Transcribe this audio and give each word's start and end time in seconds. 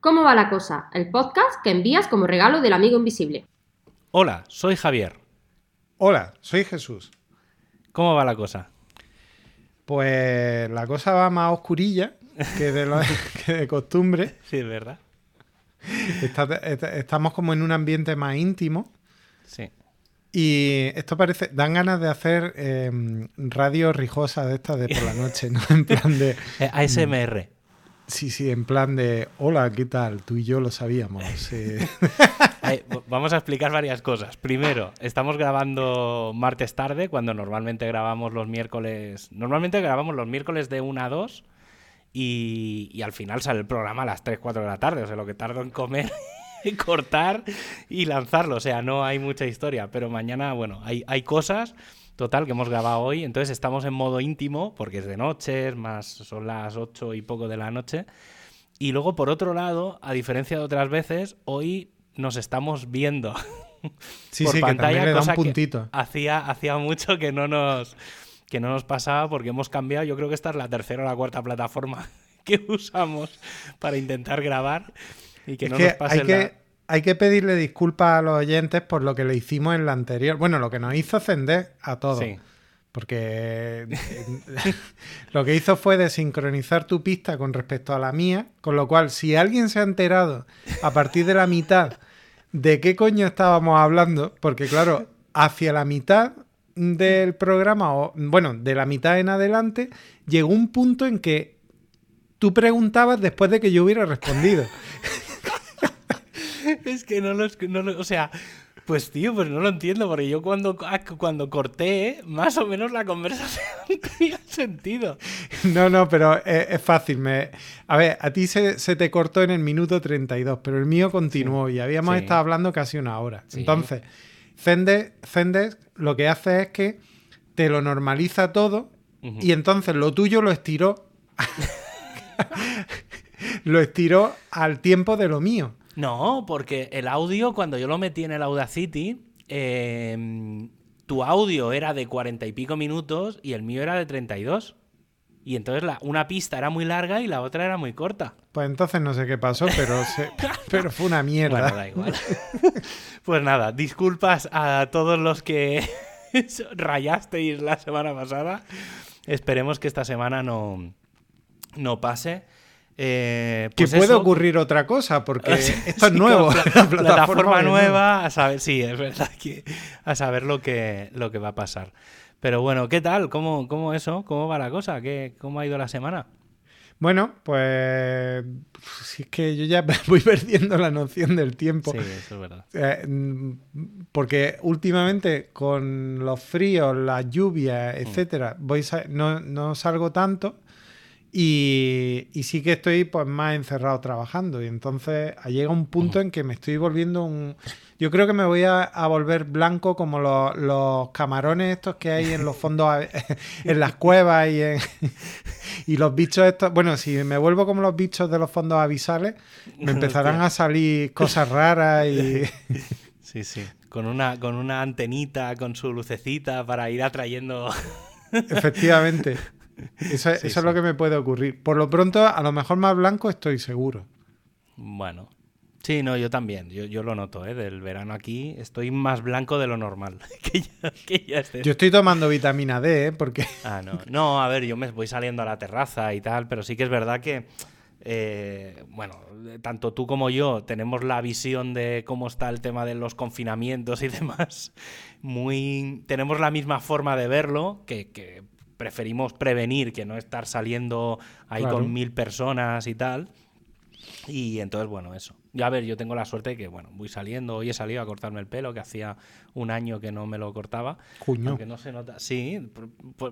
¿Cómo 0.00 0.22
va 0.22 0.34
la 0.34 0.48
cosa? 0.48 0.88
El 0.92 1.10
podcast 1.10 1.62
que 1.62 1.70
envías 1.70 2.08
como 2.08 2.26
regalo 2.26 2.60
del 2.60 2.72
amigo 2.72 2.96
invisible. 2.98 3.44
Hola, 4.12 4.44
soy 4.48 4.76
Javier. 4.76 5.16
Hola, 5.98 6.32
soy 6.40 6.64
Jesús. 6.64 7.10
¿Cómo 7.92 8.14
va 8.14 8.24
la 8.24 8.34
cosa? 8.34 8.68
Pues 9.84 10.70
la 10.70 10.86
cosa 10.86 11.12
va 11.12 11.30
más 11.30 11.52
oscurilla 11.52 12.14
que 12.56 12.72
de, 12.72 12.86
lo- 12.86 13.00
que 13.46 13.52
de 13.52 13.68
costumbre. 13.68 14.36
Sí, 14.48 14.58
es 14.58 14.66
verdad. 14.66 14.98
Está- 16.22 16.44
está- 16.56 16.96
estamos 16.96 17.34
como 17.34 17.52
en 17.52 17.62
un 17.62 17.72
ambiente 17.72 18.16
más 18.16 18.36
íntimo. 18.36 18.90
Sí. 19.46 19.70
Y 20.32 20.92
esto 20.94 21.16
parece, 21.16 21.50
dan 21.52 21.74
ganas 21.74 22.00
de 22.00 22.08
hacer 22.08 22.52
eh, 22.56 22.90
radio 23.36 23.92
rijosa 23.92 24.46
de 24.46 24.54
estas 24.54 24.78
de 24.78 24.88
por 24.88 25.02
la 25.02 25.14
noche, 25.14 25.50
¿no? 25.50 25.60
En 25.70 25.84
plan 25.84 26.18
de, 26.18 26.36
ASMR. 26.72 27.48
Sí, 28.10 28.30
sí, 28.30 28.50
en 28.50 28.64
plan 28.64 28.96
de, 28.96 29.28
hola, 29.38 29.70
¿qué 29.72 29.86
tal? 29.86 30.22
Tú 30.22 30.36
y 30.36 30.44
yo 30.44 30.60
lo 30.60 30.70
sabíamos. 30.70 31.22
eh. 31.52 31.86
Ay, 32.62 32.82
vamos 33.08 33.32
a 33.32 33.36
explicar 33.36 33.72
varias 33.72 34.02
cosas. 34.02 34.36
Primero, 34.36 34.92
estamos 35.00 35.36
grabando 35.36 36.32
martes 36.34 36.74
tarde, 36.74 37.08
cuando 37.08 37.34
normalmente 37.34 37.86
grabamos 37.86 38.32
los 38.32 38.48
miércoles. 38.48 39.28
Normalmente 39.32 39.80
grabamos 39.80 40.14
los 40.14 40.26
miércoles 40.26 40.68
de 40.68 40.80
1 40.80 41.02
a 41.02 41.08
2 41.08 41.44
y, 42.12 42.90
y 42.92 43.02
al 43.02 43.12
final 43.12 43.42
sale 43.42 43.60
el 43.60 43.66
programa 43.66 44.02
a 44.02 44.06
las 44.06 44.22
3, 44.24 44.38
4 44.38 44.62
de 44.62 44.68
la 44.68 44.78
tarde. 44.78 45.02
O 45.02 45.06
sea, 45.06 45.16
lo 45.16 45.26
que 45.26 45.34
tardo 45.34 45.62
en 45.62 45.70
comer, 45.70 46.10
cortar 46.84 47.44
y 47.88 48.04
lanzarlo. 48.04 48.56
O 48.56 48.60
sea, 48.60 48.82
no 48.82 49.04
hay 49.04 49.18
mucha 49.18 49.46
historia. 49.46 49.90
Pero 49.90 50.10
mañana, 50.10 50.52
bueno, 50.52 50.80
hay, 50.84 51.02
hay 51.06 51.22
cosas. 51.22 51.74
Total, 52.20 52.44
que 52.44 52.50
hemos 52.52 52.68
grabado 52.68 53.00
hoy. 53.00 53.24
Entonces 53.24 53.48
estamos 53.48 53.86
en 53.86 53.94
modo 53.94 54.20
íntimo, 54.20 54.74
porque 54.74 54.98
es 54.98 55.06
de 55.06 55.16
noche, 55.16 55.72
más, 55.74 56.04
son 56.06 56.46
las 56.46 56.76
8 56.76 57.14
y 57.14 57.22
poco 57.22 57.48
de 57.48 57.56
la 57.56 57.70
noche. 57.70 58.04
Y 58.78 58.92
luego, 58.92 59.14
por 59.14 59.30
otro 59.30 59.54
lado, 59.54 59.98
a 60.02 60.12
diferencia 60.12 60.58
de 60.58 60.64
otras 60.64 60.90
veces, 60.90 61.36
hoy 61.46 61.92
nos 62.16 62.36
estamos 62.36 62.90
viendo 62.90 63.34
Sí, 64.30 64.44
por 64.44 64.52
sí, 64.52 64.58
que 64.58 64.66
pantalla, 64.66 64.98
también 64.98 65.04
le 65.06 65.12
da 65.14 65.20
un 65.22 65.26
que 65.28 65.32
puntito. 65.34 65.88
hacía, 65.92 66.40
hacía 66.40 66.76
mucho 66.76 67.16
que 67.16 67.32
no 67.32 67.48
nos 67.48 67.96
que 68.50 68.60
no 68.60 68.68
nos 68.68 68.84
pasaba 68.84 69.30
porque 69.30 69.48
hemos 69.48 69.70
cambiado. 69.70 70.04
Yo 70.04 70.14
creo 70.14 70.28
que 70.28 70.34
esta 70.34 70.50
es 70.50 70.56
la 70.56 70.68
tercera 70.68 71.02
o 71.02 71.06
la 71.06 71.16
cuarta 71.16 71.42
plataforma 71.42 72.06
que 72.44 72.62
usamos 72.68 73.30
para 73.78 73.96
intentar 73.96 74.42
grabar 74.42 74.92
y 75.46 75.56
que 75.56 75.64
Es 75.64 75.70
no 75.70 75.78
que 75.78 75.84
nos 75.84 75.92
pase 75.94 76.20
hay, 76.20 76.26
la- 76.26 76.26
que, 76.50 76.59
hay 76.90 77.02
que 77.02 77.14
pedirle 77.14 77.54
disculpas 77.54 78.18
a 78.18 78.22
los 78.22 78.36
oyentes 78.36 78.80
por 78.80 79.02
lo 79.02 79.14
que 79.14 79.24
le 79.24 79.36
hicimos 79.36 79.76
en 79.76 79.86
la 79.86 79.92
anterior. 79.92 80.36
Bueno, 80.36 80.58
lo 80.58 80.70
que 80.70 80.80
nos 80.80 80.92
hizo 80.96 81.16
ascender 81.16 81.74
a 81.82 82.00
todos. 82.00 82.18
Sí. 82.18 82.36
Porque 82.90 83.86
lo 85.32 85.44
que 85.44 85.54
hizo 85.54 85.76
fue 85.76 85.96
desincronizar 85.96 86.88
tu 86.88 87.04
pista 87.04 87.38
con 87.38 87.52
respecto 87.52 87.94
a 87.94 88.00
la 88.00 88.10
mía, 88.10 88.48
con 88.60 88.74
lo 88.74 88.88
cual 88.88 89.10
si 89.10 89.36
alguien 89.36 89.68
se 89.68 89.78
ha 89.78 89.82
enterado 89.82 90.46
a 90.82 90.90
partir 90.90 91.26
de 91.26 91.34
la 91.34 91.46
mitad 91.46 91.92
de 92.50 92.80
qué 92.80 92.96
coño 92.96 93.28
estábamos 93.28 93.78
hablando, 93.78 94.34
porque 94.40 94.66
claro, 94.66 95.06
hacia 95.32 95.72
la 95.72 95.84
mitad 95.84 96.32
del 96.74 97.36
programa, 97.36 97.94
o 97.94 98.12
bueno, 98.16 98.54
de 98.54 98.74
la 98.74 98.84
mitad 98.84 99.20
en 99.20 99.28
adelante, 99.28 99.90
llegó 100.26 100.48
un 100.48 100.72
punto 100.72 101.06
en 101.06 101.20
que 101.20 101.60
tú 102.40 102.52
preguntabas 102.52 103.20
después 103.20 103.50
de 103.52 103.60
que 103.60 103.70
yo 103.70 103.84
hubiera 103.84 104.06
respondido. 104.06 104.64
Es 106.84 107.04
que 107.04 107.20
no 107.20 107.34
lo, 107.34 107.46
no 107.68 107.82
lo- 107.82 107.98
o 107.98 108.04
sea, 108.04 108.30
pues 108.86 109.10
tío, 109.10 109.34
pues 109.34 109.48
no 109.48 109.60
lo 109.60 109.68
entiendo 109.68 110.08
porque 110.08 110.28
yo 110.28 110.42
cuando 110.42 110.76
ah, 110.84 111.00
cuando 111.18 111.50
corté, 111.50 112.20
más 112.24 112.56
o 112.58 112.66
menos 112.66 112.92
la 112.92 113.04
conversación 113.04 113.64
tenía 114.18 114.38
sentido. 114.46 115.18
No, 115.64 115.88
no, 115.90 116.08
pero 116.08 116.36
es, 116.44 116.66
es 116.70 116.82
fácil. 116.82 117.18
Me... 117.18 117.50
A 117.86 117.96
ver, 117.96 118.18
a 118.20 118.30
ti 118.32 118.46
se, 118.46 118.78
se 118.78 118.96
te 118.96 119.10
cortó 119.10 119.42
en 119.42 119.50
el 119.50 119.60
minuto 119.60 120.00
32, 120.00 120.60
pero 120.62 120.78
el 120.78 120.86
mío 120.86 121.10
continuó 121.10 121.68
y 121.68 121.80
habíamos 121.80 122.14
Sí. 122.16 122.22
estado 122.22 122.40
hablando 122.40 122.72
casi 122.72 122.98
una 122.98 123.18
hora. 123.20 123.44
Sí. 123.48 123.60
Entonces, 123.60 124.02
Zendesk, 124.58 125.12
Zendesk 125.26 125.78
lo 125.94 126.16
que 126.16 126.28
hace 126.28 126.62
es 126.62 126.68
que 126.68 126.98
te 127.54 127.68
lo 127.68 127.82
normaliza 127.82 128.52
todo 128.52 128.90
y 129.22 129.52
entonces 129.52 129.94
lo 129.94 130.14
tuyo 130.14 130.40
lo 130.40 130.50
estiró. 130.50 131.06
lo 133.64 133.80
estiró 133.80 134.34
al 134.50 134.80
tiempo 134.80 135.16
de 135.16 135.28
lo 135.28 135.40
mío. 135.40 135.74
No, 135.96 136.44
porque 136.46 136.88
el 136.92 137.08
audio, 137.08 137.52
cuando 137.54 137.76
yo 137.78 137.86
lo 137.88 137.98
metí 137.98 138.24
en 138.24 138.32
el 138.32 138.42
Audacity, 138.42 139.20
eh, 139.48 140.68
tu 141.06 141.24
audio 141.24 141.72
era 141.72 141.92
de 141.94 142.06
cuarenta 142.06 142.46
y 142.46 142.52
pico 142.52 142.76
minutos 142.76 143.40
y 143.42 143.52
el 143.54 143.62
mío 143.62 143.82
era 143.82 143.94
de 143.96 144.06
32. 144.06 144.76
Y 145.42 145.56
entonces 145.56 145.82
la, 145.82 145.98
una 146.02 146.28
pista 146.28 146.58
era 146.58 146.70
muy 146.70 146.84
larga 146.84 147.20
y 147.22 147.26
la 147.26 147.40
otra 147.40 147.64
era 147.64 147.76
muy 147.76 147.92
corta. 147.94 148.34
Pues 148.52 148.66
entonces 148.68 149.00
no 149.00 149.14
sé 149.14 149.26
qué 149.26 149.38
pasó, 149.38 149.66
pero, 149.74 150.04
se- 150.04 150.30
pero 150.70 150.90
fue 150.90 151.06
una 151.06 151.22
mierda. 151.22 151.60
Bueno, 151.62 151.76
da 151.76 151.88
igual. 151.88 152.14
pues 153.24 153.42
nada, 153.42 153.72
disculpas 153.72 154.48
a 154.52 154.88
todos 154.92 155.18
los 155.18 155.42
que 155.42 155.88
rayasteis 156.72 157.60
la 157.62 157.78
semana 157.78 158.14
pasada. 158.14 158.62
Esperemos 159.26 159.78
que 159.78 159.88
esta 159.88 160.04
semana 160.04 160.42
no, 160.42 160.92
no 161.74 162.00
pase. 162.00 162.44
Eh, 162.96 163.70
que 163.76 163.84
pues 163.84 163.90
puede 163.92 164.04
eso, 164.04 164.20
ocurrir 164.20 164.58
otra 164.58 164.86
cosa, 164.86 165.24
porque 165.24 165.52
esto 165.86 166.06
es 166.08 166.12
nuevo. 166.12 166.52
La 166.74 166.88
plataforma 166.88 167.62
nueva, 167.62 168.24
a 168.24 168.30
saber, 168.30 168.60
sí, 168.60 168.82
es 168.82 168.98
verdad 168.98 169.30
que 169.40 169.64
a 170.04 170.14
saber 170.14 170.42
lo 170.42 170.60
que, 170.60 171.10
lo 171.14 171.30
que 171.30 171.38
va 171.38 171.48
a 171.48 171.54
pasar. 171.54 171.92
Pero 172.40 172.62
bueno, 172.62 172.88
¿qué 172.88 173.00
tal? 173.00 173.28
¿Cómo, 173.28 173.68
cómo 173.68 173.94
eso? 173.94 174.24
¿Cómo 174.24 174.48
va 174.48 174.58
la 174.58 174.70
cosa? 174.70 175.00
¿Qué, 175.00 175.34
¿Cómo 175.38 175.60
ha 175.60 175.66
ido 175.66 175.78
la 175.78 175.88
semana? 175.88 176.26
Bueno, 176.98 177.32
pues 177.44 178.44
si 179.04 179.22
es 179.22 179.28
que 179.30 179.56
yo 179.56 179.64
ya 179.64 179.82
voy 180.06 180.20
perdiendo 180.20 180.76
la 180.76 180.90
noción 180.90 181.34
del 181.34 181.56
tiempo. 181.56 181.92
Sí, 181.92 181.98
eso 181.98 182.34
es 182.34 182.40
verdad. 182.40 182.66
Eh, 182.74 183.06
mm, 183.06 183.52
porque 184.12 184.58
últimamente 184.60 185.48
con 185.54 186.18
los 186.18 186.42
fríos, 186.42 186.94
las 186.94 187.30
lluvias, 187.30 187.94
Mm. 187.94 187.98
etcétera, 188.06 188.56
voy 188.58 188.84
no, 189.08 189.40
no 189.40 189.74
salgo 189.74 190.12
tanto 190.12 190.60
y, 191.32 192.28
y 192.32 192.42
sí 192.42 192.62
que 192.62 192.72
estoy 192.72 193.04
pues 193.04 193.26
más 193.26 193.54
encerrado 193.54 194.00
trabajando. 194.00 194.62
Y 194.62 194.66
entonces 194.66 195.34
llega 195.46 195.70
un 195.70 195.86
punto 195.86 196.20
en 196.20 196.30
que 196.30 196.42
me 196.42 196.54
estoy 196.54 196.76
volviendo 196.76 197.24
un 197.24 197.56
yo 197.98 198.10
creo 198.10 198.26
que 198.26 198.32
me 198.32 198.46
voy 198.46 198.64
a, 198.64 198.82
a 198.82 199.06
volver 199.08 199.44
blanco 199.44 199.94
como 199.94 200.20
los, 200.20 200.56
los 200.56 201.10
camarones 201.10 201.76
estos 201.76 201.96
que 201.96 202.10
hay 202.10 202.32
en 202.32 202.46
los 202.46 202.56
fondos 202.56 203.06
en 203.64 203.78
las 203.78 203.94
cuevas 203.96 204.48
y 204.48 204.62
en, 204.62 204.78
y 205.86 205.96
los 205.98 206.14
bichos 206.14 206.46
estos. 206.46 206.72
Bueno 206.72 206.96
si 206.96 207.22
me 207.24 207.36
vuelvo 207.36 207.66
como 207.66 207.82
los 207.82 207.94
bichos 207.94 208.30
de 208.30 208.38
los 208.38 208.50
fondos 208.50 208.78
avisales 208.78 209.34
me 209.78 209.92
empezarán 209.92 210.40
a 210.40 210.50
salir 210.50 211.12
cosas 211.12 211.48
raras 211.48 212.06
y 212.06 212.42
Sí, 213.22 213.44
sí. 213.44 213.64
Con 213.88 214.06
una, 214.06 214.40
con 214.40 214.56
una 214.56 214.82
antenita, 214.82 215.54
con 215.54 215.76
su 215.76 215.92
lucecita 215.92 216.66
para 216.66 216.90
ir 216.90 217.00
atrayendo. 217.00 217.72
efectivamente 218.32 219.36
eso, 219.98 220.30
Sí, 220.34 220.46
eso 220.46 220.60
es 220.60 220.64
lo 220.64 220.74
que 220.74 220.82
me 220.82 220.94
puede 220.94 221.16
ocurrir 221.16 221.62
por 221.62 221.76
lo 221.76 221.88
pronto 221.90 222.26
a 222.26 222.42
lo 222.42 222.52
mejor 222.52 222.76
más 222.78 222.94
blanco 222.96 223.30
estoy 223.30 223.58
seguro 223.58 224.06
Bueno. 224.76 225.28
Sí, 225.82 226.02
no, 226.02 226.14
yo 226.18 226.28
también. 226.28 226.68
Yo, 226.68 226.84
yo 226.84 227.02
lo 227.02 227.14
noto, 227.14 227.46
¿eh? 227.46 227.54
Del 227.54 227.80
verano 227.80 228.12
aquí 228.12 228.54
estoy 228.58 228.90
más 228.90 229.22
blanco 229.22 229.58
de 229.58 229.66
lo 229.66 229.78
normal. 229.78 230.18
que 230.42 230.60
ya, 230.60 230.90
que 231.06 231.24
ya 231.26 231.40
estés. 231.40 231.62
yo 231.64 231.70
estoy 231.72 231.90
tomando 231.90 232.28
vitamina 232.28 232.82
D 232.82 233.06
¿eh? 233.06 233.12
porque 233.12 233.46
Ah, 233.64 233.80
no. 233.82 233.98
No, 234.06 234.42
a 234.42 234.48
ver, 234.48 234.64
yo 234.66 234.76
me 234.76 234.90
voy 234.90 235.06
saliendo 235.06 235.40
a 235.40 235.46
la 235.46 235.58
terraza 235.58 236.12
y 236.12 236.20
tal, 236.20 236.48
pero 236.48 236.62
sí 236.62 236.76
que 236.76 236.82
es 236.82 236.90
verdad 236.90 237.20
que, 237.20 237.46
eh, 238.02 238.84
bueno, 238.90 239.20
tanto 239.62 239.94
tú 239.94 240.06
como 240.06 240.28
yo 240.28 240.64
tenemos 240.64 241.02
la 241.02 241.22
visión 241.22 241.72
de 241.72 242.04
cómo 242.06 242.26
está 242.26 242.50
el 242.50 242.60
tema 242.60 242.84
de 242.84 242.94
los 242.94 243.14
confinamientos 243.14 244.02
y 244.02 244.08
demás. 244.08 244.72
Muy. 245.22 246.04
Tenemos 246.06 246.40
la 246.40 246.50
misma 246.50 246.80
forma 246.80 247.16
de 247.16 247.26
verlo, 247.26 247.84
que, 247.86 248.10
que 248.10 248.42
preferimos 248.80 249.34
prevenir 249.34 249.92
que 249.92 250.06
no 250.06 250.16
estar 250.16 250.46
saliendo 250.46 251.18
ahí 251.50 251.60
Claro. 251.60 251.76
con 251.76 251.92
mil 251.92 252.12
personas 252.12 252.86
y 252.86 252.94
tal. 252.94 253.28
Y 254.26 254.60
entonces, 254.60 254.88
bueno, 254.88 255.14
eso. 255.14 255.34
Ya 255.52 255.66
a 255.66 255.70
ver, 255.70 255.84
yo 255.84 255.96
tengo 255.96 256.14
la 256.14 256.24
suerte 256.24 256.50
de 256.50 256.56
que, 256.56 256.68
bueno, 256.68 256.90
voy 256.92 257.08
saliendo. 257.08 257.56
Hoy 257.56 257.70
he 257.70 257.72
salido 257.74 258.00
a 258.02 258.06
cortarme 258.06 258.38
el 258.40 258.46
pelo, 258.46 258.72
que 258.72 258.80
hacía 258.80 259.16
un 259.54 259.70
año 259.70 259.98
que 260.00 260.12
no 260.12 260.26
me 260.26 260.38
lo 260.38 260.52
cortaba. 260.54 260.98
Cuño. 261.18 261.50
Aunque 261.50 261.66
no 261.66 261.76
se 261.76 261.90
nota. 261.92 262.18
Sí, 262.20 262.70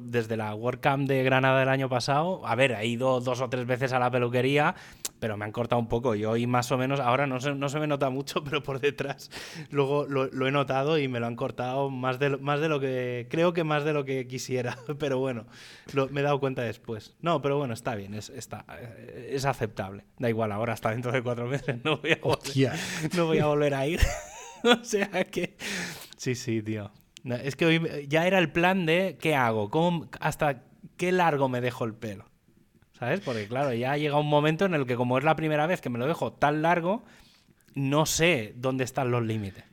desde 0.01 0.37
la 0.37 0.55
WordCamp 0.55 1.07
de 1.09 1.23
Granada 1.23 1.61
del 1.61 1.69
año 1.69 1.89
pasado, 1.89 2.45
a 2.47 2.55
ver, 2.55 2.73
he 2.73 2.87
ido 2.87 3.21
dos 3.21 3.41
o 3.41 3.49
tres 3.49 3.67
veces 3.67 3.93
a 3.93 3.99
la 3.99 4.11
peluquería, 4.11 4.75
pero 5.21 5.37
me 5.37 5.45
han 5.45 5.53
cortado 5.53 5.81
un 5.81 5.89
poco. 5.89 6.15
Y 6.15 6.25
hoy 6.25 6.47
más 6.47 6.71
o 6.73 6.79
menos, 6.79 6.99
ahora 7.01 7.27
no 7.27 7.41
se, 7.41 7.55
no 7.55 7.69
se 7.69 7.79
me 7.79 7.87
nota 7.87 8.11
mucho, 8.11 8.43
pero 8.45 8.63
por 8.63 8.81
detrás 8.81 9.31
luego 9.71 10.07
lo, 10.09 10.27
lo 10.27 10.47
he 10.49 10.51
notado 10.51 10.99
y 10.99 11.07
me 11.09 11.21
lo 11.21 11.27
han 11.27 11.37
cortado 11.37 11.91
más 11.91 12.19
de, 12.19 12.37
más 12.39 12.61
de 12.61 12.69
lo 12.69 12.81
que, 12.81 13.27
creo 13.31 13.53
que 13.53 13.63
más 13.65 13.85
de 13.85 13.93
lo 13.93 14.05
que 14.05 14.27
quisiera. 14.27 14.77
Pero 14.99 15.19
bueno, 15.19 15.47
lo- 15.95 16.09
me 16.09 16.21
he 16.21 16.25
dado 16.25 16.41
cuenta 16.41 16.63
después. 16.63 17.15
No, 17.21 17.41
pero 17.43 17.59
bueno, 17.59 17.75
está 17.75 17.95
bien, 17.95 18.15
es, 18.15 18.31
está, 18.31 18.65
eh, 18.81 19.31
es 19.33 19.45
aceptable. 19.45 20.05
Da 20.19 20.29
igual, 20.29 20.51
ahora 20.53 20.73
hasta 20.73 20.91
dentro 20.91 21.13
de 21.13 21.23
cuatro 21.23 21.47
meses 21.47 21.77
no 21.85 21.99
voy 21.99 22.08
a 22.13 22.19
volver, 22.23 22.39
Hostia. 22.47 22.75
no 23.17 23.27
voy 23.27 23.39
a, 23.39 23.47
volver 23.47 23.75
a 23.75 23.87
ir. 23.87 24.01
o 24.65 24.85
sea 24.85 25.25
que... 25.25 25.57
Sí, 26.17 26.35
sí, 26.35 26.63
tío. 26.63 26.91
No, 27.25 27.35
Es 27.35 27.57
que 27.57 27.67
hoy 27.67 28.07
ya 28.09 28.27
era 28.27 28.39
el 28.39 28.51
plan 28.51 28.87
de 28.87 29.17
qué 29.21 29.35
hago, 29.35 29.71
cómo, 29.71 30.09
hasta 30.21 30.63
qué 30.97 31.13
largo 31.13 31.49
me 31.49 31.61
dejo 31.61 31.85
el 31.85 31.95
pelo. 31.95 32.29
¿sabes? 32.99 33.21
Porque 33.21 33.47
claro, 33.47 33.73
ya 33.73 33.97
llega 33.97 34.19
un 34.19 34.29
momento 34.29 34.65
en 34.65 34.75
el 34.75 34.87
que 34.87 34.97
como 34.97 35.19
es 35.19 35.25
la 35.25 35.37
primera 35.37 35.67
vez 35.67 35.81
que 35.81 35.91
me 35.91 35.99
lo 35.99 36.07
dejo 36.07 36.33
tan 36.33 36.63
largo, 36.63 37.05
no 37.75 38.07
sé 38.07 38.53
dónde 38.57 38.85
están 38.85 39.11
los 39.11 39.23
límites. 39.23 39.65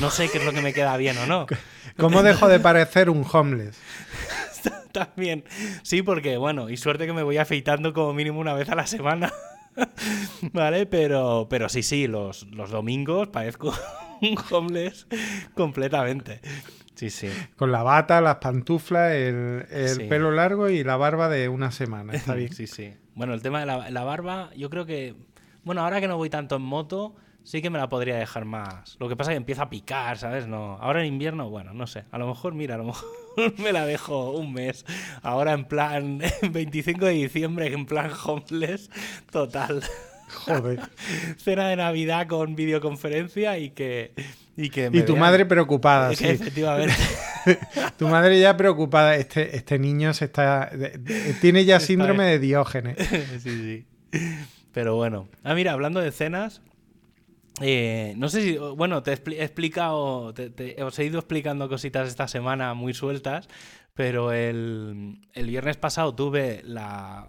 No 0.00 0.10
sé 0.10 0.28
qué 0.28 0.38
es 0.38 0.44
lo 0.44 0.52
que 0.52 0.60
me 0.60 0.74
queda 0.74 0.96
bien 0.98 1.16
o 1.18 1.26
no. 1.26 1.46
¿Cómo 1.96 2.22
dejo 2.22 2.46
de 2.48 2.60
parecer 2.60 3.08
un 3.08 3.24
homeless? 3.30 3.78
También. 4.92 5.44
Sí, 5.82 6.02
porque, 6.02 6.36
bueno, 6.36 6.68
y 6.68 6.76
suerte 6.76 7.06
que 7.06 7.12
me 7.12 7.22
voy 7.22 7.38
afeitando 7.38 7.92
como 7.94 8.12
mínimo 8.12 8.38
una 8.38 8.52
vez 8.52 8.68
a 8.68 8.74
la 8.74 8.86
semana. 8.86 9.32
¿Vale? 10.52 10.86
Pero, 10.86 11.46
pero 11.48 11.68
sí, 11.68 11.82
sí, 11.82 12.06
los, 12.06 12.46
los 12.48 12.70
domingos 12.70 13.28
parezco 13.28 13.72
un 14.20 14.36
homeless 14.50 15.06
completamente. 15.54 16.40
Sí, 16.94 17.10
sí. 17.10 17.28
Con 17.56 17.70
la 17.70 17.82
bata, 17.84 18.20
las 18.20 18.36
pantuflas, 18.36 19.12
el, 19.12 19.66
el 19.70 20.08
pelo 20.08 20.32
largo 20.32 20.68
y 20.68 20.82
la 20.82 20.96
barba 20.96 21.28
de 21.28 21.48
una 21.48 21.70
semana. 21.70 22.12
Está 22.12 22.34
bien. 22.34 22.52
Sí, 22.52 22.66
sí. 22.66 22.94
Bueno, 23.14 23.34
el 23.34 23.42
tema 23.42 23.60
de 23.60 23.66
la, 23.66 23.90
la 23.90 24.04
barba, 24.04 24.50
yo 24.56 24.68
creo 24.68 24.84
que. 24.84 25.14
Bueno, 25.62 25.82
ahora 25.82 26.00
que 26.00 26.08
no 26.08 26.16
voy 26.16 26.30
tanto 26.30 26.56
en 26.56 26.62
moto, 26.62 27.14
sí 27.44 27.62
que 27.62 27.70
me 27.70 27.78
la 27.78 27.88
podría 27.88 28.16
dejar 28.16 28.44
más. 28.44 28.96
Lo 29.00 29.08
que 29.08 29.16
pasa 29.16 29.30
es 29.30 29.34
que 29.34 29.38
empieza 29.38 29.62
a 29.62 29.70
picar, 29.70 30.18
¿sabes? 30.18 30.46
No. 30.46 30.76
Ahora 30.80 31.00
en 31.00 31.12
invierno, 31.12 31.48
bueno, 31.48 31.72
no 31.72 31.86
sé. 31.86 32.04
A 32.10 32.18
lo 32.18 32.26
mejor, 32.26 32.54
mira, 32.54 32.74
a 32.74 32.78
lo 32.78 32.84
mejor 32.84 33.04
me 33.58 33.72
la 33.72 33.86
dejo 33.86 34.32
un 34.32 34.52
mes. 34.52 34.84
Ahora 35.22 35.52
en 35.52 35.64
plan 35.64 36.20
25 36.50 37.06
de 37.06 37.12
diciembre, 37.12 37.72
en 37.72 37.86
plan 37.86 38.10
homeless, 38.24 38.90
total. 39.30 39.82
Joder. 40.30 40.80
Cena 41.38 41.68
de 41.68 41.76
Navidad 41.76 42.26
con 42.26 42.54
videoconferencia 42.54 43.58
y 43.58 43.70
que. 43.70 44.12
Y, 44.56 44.70
que 44.70 44.90
y 44.92 45.02
tu 45.02 45.16
madre 45.16 45.46
preocupada, 45.46 46.14
sí. 46.14 46.26
Efectivamente. 46.26 46.94
tu 47.96 48.08
madre 48.08 48.40
ya 48.40 48.56
preocupada. 48.56 49.14
Este, 49.14 49.56
este 49.56 49.78
niño 49.78 50.12
se 50.12 50.26
está. 50.26 50.70
tiene 51.40 51.64
ya 51.64 51.78
síndrome 51.80 52.24
de 52.24 52.38
Diógenes. 52.40 52.96
sí, 53.42 53.86
sí. 54.10 54.28
Pero 54.72 54.96
bueno. 54.96 55.28
Ah, 55.44 55.54
mira, 55.54 55.72
hablando 55.72 56.00
de 56.00 56.12
cenas, 56.12 56.60
eh, 57.60 58.14
no 58.16 58.28
sé 58.28 58.42
si, 58.42 58.56
bueno, 58.56 59.02
te 59.02 59.12
he 59.12 59.42
explicado, 59.42 60.32
te, 60.34 60.82
os 60.82 60.98
he 60.98 61.04
ido 61.04 61.18
explicando 61.18 61.68
cositas 61.68 62.08
esta 62.08 62.28
semana 62.28 62.74
muy 62.74 62.94
sueltas, 62.94 63.48
pero 63.94 64.32
el, 64.32 65.18
viernes 65.34 65.76
pasado 65.76 66.14
tuve 66.14 66.62
la, 66.64 67.26